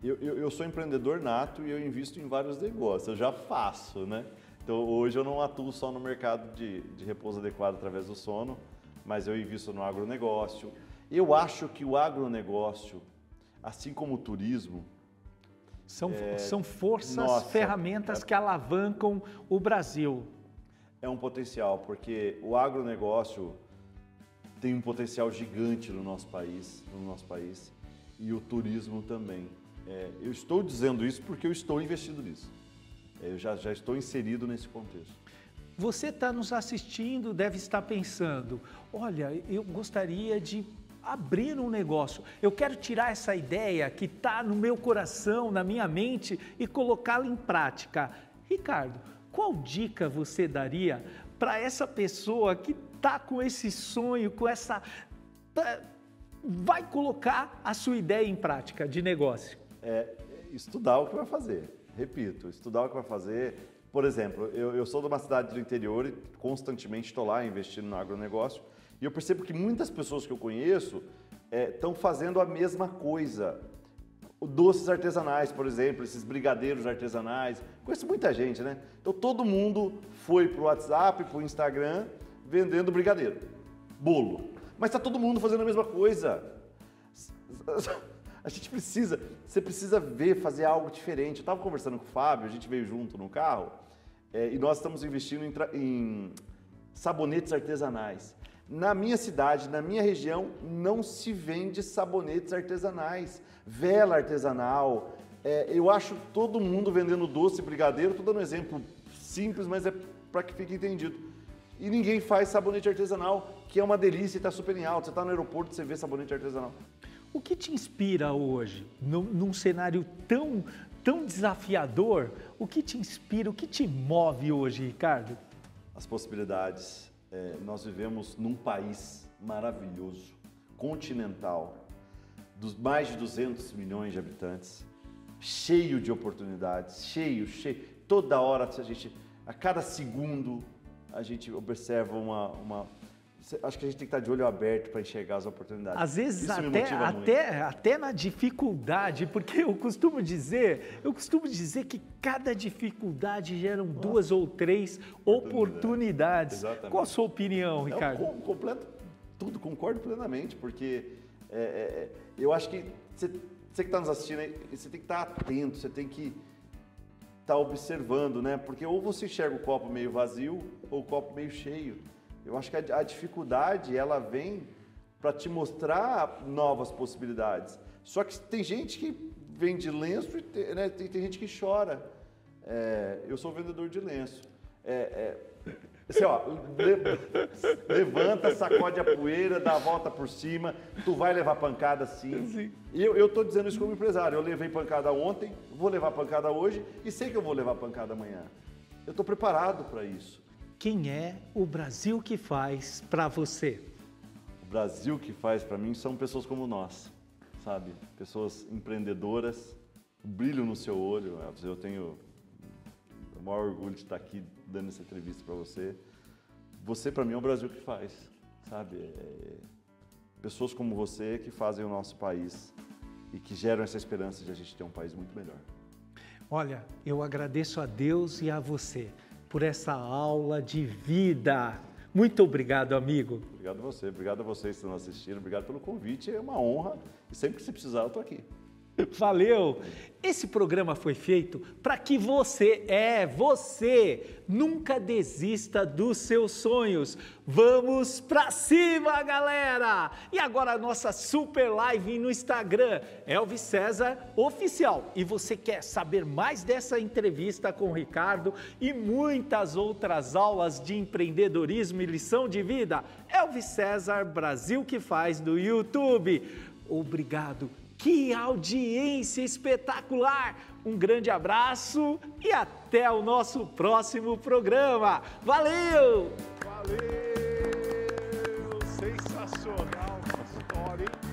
Eu, 0.02 0.16
eu, 0.20 0.38
eu 0.38 0.50
sou 0.50 0.64
empreendedor 0.64 1.20
nato 1.20 1.62
e 1.62 1.70
eu 1.70 1.84
invisto 1.84 2.20
em 2.20 2.28
vários 2.28 2.60
negócios, 2.60 3.08
eu 3.08 3.16
já 3.16 3.32
faço, 3.32 4.06
né? 4.06 4.24
Então 4.68 4.84
hoje 4.84 5.18
eu 5.18 5.24
não 5.24 5.40
atuo 5.40 5.72
só 5.72 5.90
no 5.90 5.98
mercado 5.98 6.54
de, 6.54 6.82
de 6.82 7.02
repouso 7.02 7.38
adequado 7.38 7.76
através 7.76 8.06
do 8.06 8.14
sono, 8.14 8.58
mas 9.02 9.26
eu 9.26 9.34
invisto 9.34 9.72
no 9.72 9.82
agronegócio. 9.82 10.70
Eu 11.10 11.32
acho 11.32 11.70
que 11.70 11.86
o 11.86 11.96
agronegócio, 11.96 13.00
assim 13.62 13.94
como 13.94 14.16
o 14.16 14.18
turismo, 14.18 14.84
são, 15.86 16.10
é, 16.10 16.36
são 16.36 16.62
forças, 16.62 17.16
nossa, 17.16 17.46
ferramentas 17.46 18.22
é, 18.22 18.26
que 18.26 18.34
alavancam 18.34 19.22
o 19.48 19.58
Brasil. 19.58 20.22
É 21.00 21.08
um 21.08 21.16
potencial, 21.16 21.78
porque 21.86 22.38
o 22.42 22.54
agronegócio 22.54 23.56
tem 24.60 24.74
um 24.74 24.82
potencial 24.82 25.32
gigante 25.32 25.90
no 25.90 26.02
nosso 26.02 26.26
país, 26.26 26.84
no 26.92 27.00
nosso 27.06 27.24
país, 27.24 27.72
e 28.20 28.34
o 28.34 28.40
turismo 28.42 29.00
também. 29.00 29.48
É, 29.86 30.10
eu 30.20 30.30
estou 30.30 30.62
dizendo 30.62 31.06
isso 31.06 31.22
porque 31.22 31.46
eu 31.46 31.52
estou 31.52 31.80
investindo 31.80 32.22
nisso. 32.22 32.50
Eu 33.22 33.38
já, 33.38 33.56
já 33.56 33.72
estou 33.72 33.96
inserido 33.96 34.46
nesse 34.46 34.68
contexto. 34.68 35.12
Você 35.76 36.08
está 36.08 36.32
nos 36.32 36.52
assistindo, 36.52 37.32
deve 37.32 37.56
estar 37.56 37.82
pensando: 37.82 38.60
olha, 38.92 39.42
eu 39.48 39.62
gostaria 39.62 40.40
de 40.40 40.64
abrir 41.02 41.58
um 41.58 41.70
negócio. 41.70 42.22
Eu 42.42 42.50
quero 42.50 42.76
tirar 42.76 43.12
essa 43.12 43.34
ideia 43.34 43.88
que 43.88 44.04
está 44.04 44.42
no 44.42 44.54
meu 44.54 44.76
coração, 44.76 45.50
na 45.50 45.62
minha 45.62 45.86
mente 45.86 46.38
e 46.58 46.66
colocá-la 46.66 47.26
em 47.26 47.36
prática. 47.36 48.10
Ricardo, 48.46 49.00
qual 49.30 49.54
dica 49.54 50.08
você 50.08 50.48
daria 50.48 51.04
para 51.38 51.58
essa 51.58 51.86
pessoa 51.86 52.56
que 52.56 52.74
está 52.96 53.18
com 53.18 53.40
esse 53.40 53.70
sonho, 53.70 54.30
com 54.30 54.48
essa. 54.48 54.82
Tá, 55.54 55.80
vai 56.42 56.88
colocar 56.88 57.60
a 57.64 57.72
sua 57.72 57.96
ideia 57.96 58.26
em 58.26 58.34
prática 58.34 58.86
de 58.86 59.00
negócio? 59.00 59.58
É 59.80 60.14
estudar 60.52 60.98
o 60.98 61.06
que 61.06 61.14
vai 61.14 61.26
fazer 61.26 61.77
repito, 61.98 62.48
estudar 62.48 62.82
o 62.82 62.88
que 62.88 62.94
vai 62.94 63.02
fazer. 63.02 63.56
Por 63.90 64.04
exemplo, 64.04 64.46
eu, 64.54 64.74
eu 64.76 64.86
sou 64.86 65.00
de 65.00 65.08
uma 65.08 65.18
cidade 65.18 65.52
do 65.52 65.58
interior 65.58 66.06
e 66.06 66.12
constantemente 66.38 67.06
estou 67.06 67.26
lá 67.26 67.44
investindo 67.44 67.86
no 67.86 67.96
agronegócio 67.96 68.62
e 69.00 69.04
eu 69.04 69.10
percebo 69.10 69.42
que 69.42 69.52
muitas 69.52 69.90
pessoas 69.90 70.26
que 70.26 70.32
eu 70.32 70.36
conheço 70.36 71.02
estão 71.50 71.92
é, 71.92 71.94
fazendo 71.94 72.40
a 72.40 72.46
mesma 72.46 72.88
coisa. 72.88 73.60
Doces 74.40 74.88
artesanais, 74.88 75.50
por 75.50 75.66
exemplo, 75.66 76.04
esses 76.04 76.22
brigadeiros 76.22 76.86
artesanais. 76.86 77.62
Conheço 77.84 78.06
muita 78.06 78.32
gente, 78.32 78.62
né? 78.62 78.78
Então 79.00 79.12
todo 79.12 79.44
mundo 79.44 79.98
foi 80.26 80.48
para 80.48 80.60
o 80.60 80.64
WhatsApp, 80.64 81.24
para 81.24 81.38
o 81.38 81.42
Instagram, 81.42 82.06
vendendo 82.46 82.92
brigadeiro, 82.92 83.40
bolo. 83.98 84.50
Mas 84.78 84.90
está 84.90 84.98
todo 84.98 85.18
mundo 85.18 85.40
fazendo 85.40 85.62
a 85.62 85.66
mesma 85.66 85.84
coisa. 85.84 86.42
A 88.48 88.50
gente 88.50 88.70
precisa, 88.70 89.20
você 89.46 89.60
precisa 89.60 90.00
ver, 90.00 90.40
fazer 90.40 90.64
algo 90.64 90.90
diferente. 90.90 91.36
Eu 91.40 91.42
estava 91.42 91.60
conversando 91.60 91.98
com 91.98 92.04
o 92.06 92.08
Fábio, 92.08 92.46
a 92.46 92.50
gente 92.50 92.66
veio 92.66 92.86
junto 92.86 93.18
no 93.18 93.28
carro, 93.28 93.70
é, 94.32 94.48
e 94.48 94.58
nós 94.58 94.78
estamos 94.78 95.04
investindo 95.04 95.44
em, 95.44 95.52
em 95.74 96.32
sabonetes 96.94 97.52
artesanais. 97.52 98.34
Na 98.66 98.94
minha 98.94 99.18
cidade, 99.18 99.68
na 99.68 99.82
minha 99.82 100.00
região, 100.00 100.42
não 100.62 101.02
se 101.02 101.30
vende 101.30 101.82
sabonetes 101.82 102.54
artesanais, 102.54 103.42
vela 103.66 104.16
artesanal, 104.16 105.12
É, 105.44 105.66
eu 105.70 105.88
acho 105.88 106.16
todo 106.32 106.58
mundo 106.58 106.90
vendendo 106.90 107.26
doce 107.26 107.62
brigadeiro, 107.62 108.10
estou 108.10 108.26
dando 108.26 108.38
um 108.38 108.42
exemplo 108.42 108.82
simples, 109.20 109.66
mas 109.66 109.86
é 109.86 109.92
para 110.32 110.42
que 110.42 110.52
fique 110.52 110.74
entendido. 110.74 111.16
E 111.78 111.88
ninguém 111.88 112.20
faz 112.20 112.48
sabonete 112.48 112.88
artesanal, 112.88 113.36
que 113.68 113.78
é 113.78 113.84
uma 113.84 113.96
delícia 113.96 114.36
e 114.36 114.40
está 114.40 114.50
super 114.50 114.76
em 114.76 114.84
alta. 114.84 115.04
Você 115.06 115.10
está 115.10 115.24
no 115.24 115.30
aeroporto, 115.30 115.74
você 115.74 115.84
vê 115.84 115.96
sabonete 115.96 116.34
artesanal. 116.34 116.72
O 117.32 117.40
que 117.40 117.54
te 117.54 117.72
inspira 117.72 118.32
hoje, 118.32 118.86
num, 119.00 119.22
num 119.22 119.52
cenário 119.52 120.04
tão, 120.26 120.64
tão 121.04 121.26
desafiador? 121.26 122.30
O 122.58 122.66
que 122.66 122.82
te 122.82 122.96
inspira, 122.96 123.50
o 123.50 123.54
que 123.54 123.66
te 123.66 123.86
move 123.86 124.50
hoje, 124.50 124.86
Ricardo? 124.86 125.36
As 125.94 126.06
possibilidades. 126.06 127.10
É, 127.30 127.56
nós 127.64 127.84
vivemos 127.84 128.36
num 128.38 128.54
país 128.54 129.28
maravilhoso, 129.40 130.34
continental, 130.78 131.76
dos 132.56 132.76
mais 132.76 133.08
de 133.08 133.16
200 133.16 133.72
milhões 133.72 134.12
de 134.14 134.18
habitantes, 134.18 134.84
cheio 135.38 136.00
de 136.00 136.10
oportunidades, 136.10 137.04
cheio, 137.04 137.46
cheio. 137.46 137.84
Toda 138.08 138.40
hora 138.40 138.64
a 138.66 138.82
gente, 138.82 139.14
a 139.46 139.52
cada 139.52 139.82
segundo, 139.82 140.64
a 141.12 141.22
gente 141.22 141.52
observa 141.52 142.16
uma, 142.16 142.48
uma 142.48 142.86
acho 143.62 143.78
que 143.78 143.84
a 143.84 143.88
gente 143.88 143.98
tem 143.98 144.06
que 144.06 144.14
estar 144.14 144.20
de 144.20 144.30
olho 144.30 144.46
aberto 144.46 144.90
para 144.90 145.00
enxergar 145.00 145.36
as 145.36 145.46
oportunidades. 145.46 146.00
Às 146.00 146.16
vezes 146.16 146.50
até, 146.50 146.82
até, 146.94 147.62
até 147.62 147.98
na 147.98 148.12
dificuldade, 148.12 149.26
porque 149.26 149.62
eu 149.62 149.74
costumo 149.74 150.20
dizer, 150.22 151.00
eu 151.02 151.14
costumo 151.14 151.48
dizer 151.48 151.84
que 151.84 152.00
cada 152.20 152.54
dificuldade 152.54 153.58
geram 153.58 153.86
Nossa. 153.86 154.00
duas 154.00 154.30
ou 154.30 154.46
três 154.46 155.00
oportunidades. 155.24 156.58
Exatamente. 156.58 156.90
Qual 156.90 157.02
a 157.02 157.06
sua 157.06 157.24
opinião, 157.24 157.84
Ricardo? 157.84 158.22
Eu 158.22 158.32
completo 158.34 158.86
tudo, 159.38 159.58
concordo 159.58 160.00
plenamente, 160.00 160.56
porque 160.56 161.12
é, 161.50 161.58
é, 161.58 161.60
é 161.60 162.08
eu 162.38 162.52
acho 162.52 162.68
que 162.68 162.84
você, 163.14 163.28
você 163.72 163.82
que 163.82 163.88
está 163.88 164.00
nos 164.00 164.08
assistindo, 164.08 164.40
você 164.70 164.88
tem 164.88 165.00
que 165.00 165.04
estar 165.04 165.22
atento, 165.22 165.76
você 165.76 165.88
tem 165.88 166.08
que 166.08 166.34
estar 167.40 167.56
observando, 167.56 168.42
né? 168.42 168.58
Porque 168.58 168.84
ou 168.84 169.00
você 169.00 169.24
enxerga 169.24 169.56
o 169.56 169.60
copo 169.60 169.88
meio 169.88 170.10
vazio 170.10 170.62
ou 170.90 171.00
o 171.00 171.04
copo 171.04 171.34
meio 171.34 171.50
cheio. 171.50 171.96
Eu 172.48 172.56
acho 172.56 172.70
que 172.70 172.76
a, 172.76 172.98
a 172.98 173.02
dificuldade 173.02 173.94
ela 173.94 174.18
vem 174.18 174.66
para 175.20 175.34
te 175.34 175.50
mostrar 175.50 176.42
novas 176.46 176.90
possibilidades. 176.90 177.78
Só 178.02 178.24
que 178.24 178.40
tem 178.40 178.64
gente 178.64 178.98
que 178.98 179.14
vende 179.50 179.90
lenço 179.90 180.38
e 180.38 180.42
tem, 180.42 180.74
né, 180.74 180.88
tem, 180.88 181.08
tem 181.08 181.20
gente 181.20 181.38
que 181.38 181.46
chora. 181.46 182.02
É, 182.66 183.20
eu 183.28 183.36
sou 183.36 183.52
vendedor 183.52 183.90
de 183.90 184.00
lenço. 184.00 184.48
É, 184.82 184.94
é, 184.94 185.36
assim, 186.08 186.24
ó, 186.24 186.40
levanta, 187.86 188.54
sacode 188.54 188.98
a 188.98 189.04
poeira, 189.04 189.60
dá 189.60 189.74
a 189.74 189.78
volta 189.78 190.10
por 190.10 190.26
cima, 190.26 190.74
tu 191.04 191.14
vai 191.14 191.34
levar 191.34 191.56
pancada 191.56 192.06
sim. 192.06 192.46
sim. 192.46 192.72
E 192.94 193.04
eu, 193.04 193.14
eu 193.14 193.28
tô 193.28 193.44
dizendo 193.44 193.68
isso 193.68 193.78
como 193.78 193.92
empresário. 193.92 194.36
Eu 194.36 194.42
levei 194.42 194.70
pancada 194.70 195.12
ontem, 195.12 195.52
vou 195.72 195.90
levar 195.90 196.12
pancada 196.12 196.50
hoje 196.50 196.82
e 197.04 197.12
sei 197.12 197.28
que 197.28 197.36
eu 197.36 197.42
vou 197.42 197.52
levar 197.52 197.74
pancada 197.74 198.14
amanhã. 198.14 198.44
Eu 199.06 199.10
estou 199.10 199.24
preparado 199.24 199.84
para 199.90 200.02
isso 200.02 200.47
quem 200.78 201.10
é 201.10 201.34
o 201.54 201.66
Brasil 201.66 202.22
que 202.22 202.36
faz 202.36 203.02
para 203.10 203.26
você? 203.26 203.82
O 204.62 204.66
Brasil 204.66 205.18
que 205.18 205.32
faz 205.32 205.64
para 205.64 205.76
mim 205.76 205.92
são 205.92 206.16
pessoas 206.16 206.46
como 206.46 206.66
nós, 206.66 207.12
sabe? 207.64 207.92
Pessoas 208.16 208.64
empreendedoras, 208.70 209.76
brilho 210.22 210.64
no 210.64 210.76
seu 210.76 210.96
olho. 210.96 211.40
Eu 211.64 211.74
tenho 211.74 212.16
o 213.36 213.42
maior 213.42 213.66
orgulho 213.66 213.94
de 213.94 214.02
estar 214.02 214.16
aqui 214.16 214.42
dando 214.66 214.88
essa 214.88 215.02
entrevista 215.02 215.42
para 215.44 215.54
você. 215.54 215.96
Você 216.84 217.10
para 217.10 217.24
mim 217.24 217.32
é 217.32 217.36
o 217.36 217.40
Brasil 217.40 217.68
que 217.68 217.80
faz, 217.80 218.30
sabe? 218.68 218.96
É... 218.96 219.56
Pessoas 220.40 220.72
como 220.72 220.94
você 220.94 221.38
que 221.38 221.50
fazem 221.50 221.84
o 221.84 221.88
nosso 221.88 222.14
país 222.14 222.72
e 223.32 223.40
que 223.40 223.54
geram 223.56 223.82
essa 223.82 223.96
esperança 223.96 224.44
de 224.44 224.50
a 224.52 224.54
gente 224.54 224.76
ter 224.76 224.84
um 224.84 224.90
país 224.90 225.12
muito 225.12 225.34
melhor. 225.34 225.58
Olha, 226.48 226.86
eu 227.04 227.20
agradeço 227.20 227.80
a 227.80 227.86
Deus 227.86 228.40
e 228.40 228.48
a 228.48 228.60
você 228.60 229.10
por 229.48 229.62
essa 229.62 229.92
aula 229.92 230.60
de 230.60 230.84
vida. 230.84 231.80
Muito 232.14 232.42
obrigado, 232.42 232.94
amigo. 232.94 233.42
Obrigado 233.52 233.78
a 233.78 233.82
você, 233.82 234.08
obrigado 234.08 234.40
a 234.40 234.44
vocês 234.44 234.76
que 234.76 234.82
estão 234.82 234.94
assistindo, 234.94 235.38
obrigado 235.38 235.64
pelo 235.64 235.80
convite, 235.80 236.30
é 236.30 236.40
uma 236.40 236.58
honra 236.58 236.96
e 237.30 237.36
sempre 237.36 237.58
que 237.58 237.62
você 237.62 237.72
precisar 237.72 238.00
eu 238.00 238.06
estou 238.08 238.22
aqui. 238.22 238.42
Valeu! 239.18 239.80
Esse 240.20 240.48
programa 240.48 240.96
foi 240.96 241.14
feito 241.14 241.60
para 241.80 241.96
que 241.96 242.18
você, 242.18 242.84
é, 242.88 243.24
você, 243.24 244.40
nunca 244.48 244.98
desista 244.98 245.86
dos 245.86 246.18
seus 246.18 246.50
sonhos. 246.50 247.16
Vamos 247.46 248.18
para 248.18 248.50
cima, 248.50 249.22
galera! 249.22 250.10
E 250.32 250.38
agora 250.40 250.72
a 250.72 250.78
nossa 250.78 251.12
super 251.12 251.70
live 251.70 252.18
no 252.18 252.32
Instagram, 252.32 253.00
Elvis 253.28 253.60
César 253.60 254.18
Oficial. 254.34 255.12
E 255.14 255.22
você 255.22 255.56
quer 255.56 255.84
saber 255.84 256.24
mais 256.24 256.64
dessa 256.64 256.98
entrevista 256.98 257.72
com 257.72 257.90
o 257.90 257.94
Ricardo 257.94 258.52
e 258.80 258.92
muitas 258.92 259.76
outras 259.76 260.34
aulas 260.34 260.80
de 260.80 260.96
empreendedorismo 260.96 262.02
e 262.02 262.06
lição 262.06 262.48
de 262.48 262.60
vida? 262.60 263.04
Elvis 263.28 263.66
César 263.66 264.24
Brasil 264.24 264.84
que 264.84 264.98
faz 264.98 265.38
do 265.38 265.56
YouTube. 265.56 266.42
Obrigado 266.88 267.70
que 267.98 268.32
audiência 268.32 269.42
espetacular! 269.42 270.56
Um 270.86 270.96
grande 270.96 271.28
abraço 271.28 272.18
e 272.40 272.50
até 272.52 273.10
o 273.10 273.20
nosso 273.20 273.66
próximo 273.66 274.38
programa. 274.38 275.20
Valeu! 275.42 276.32
Valeu! 276.64 276.98
Sensacional 278.86 280.20
história, 280.78 281.04
hein? 281.04 281.27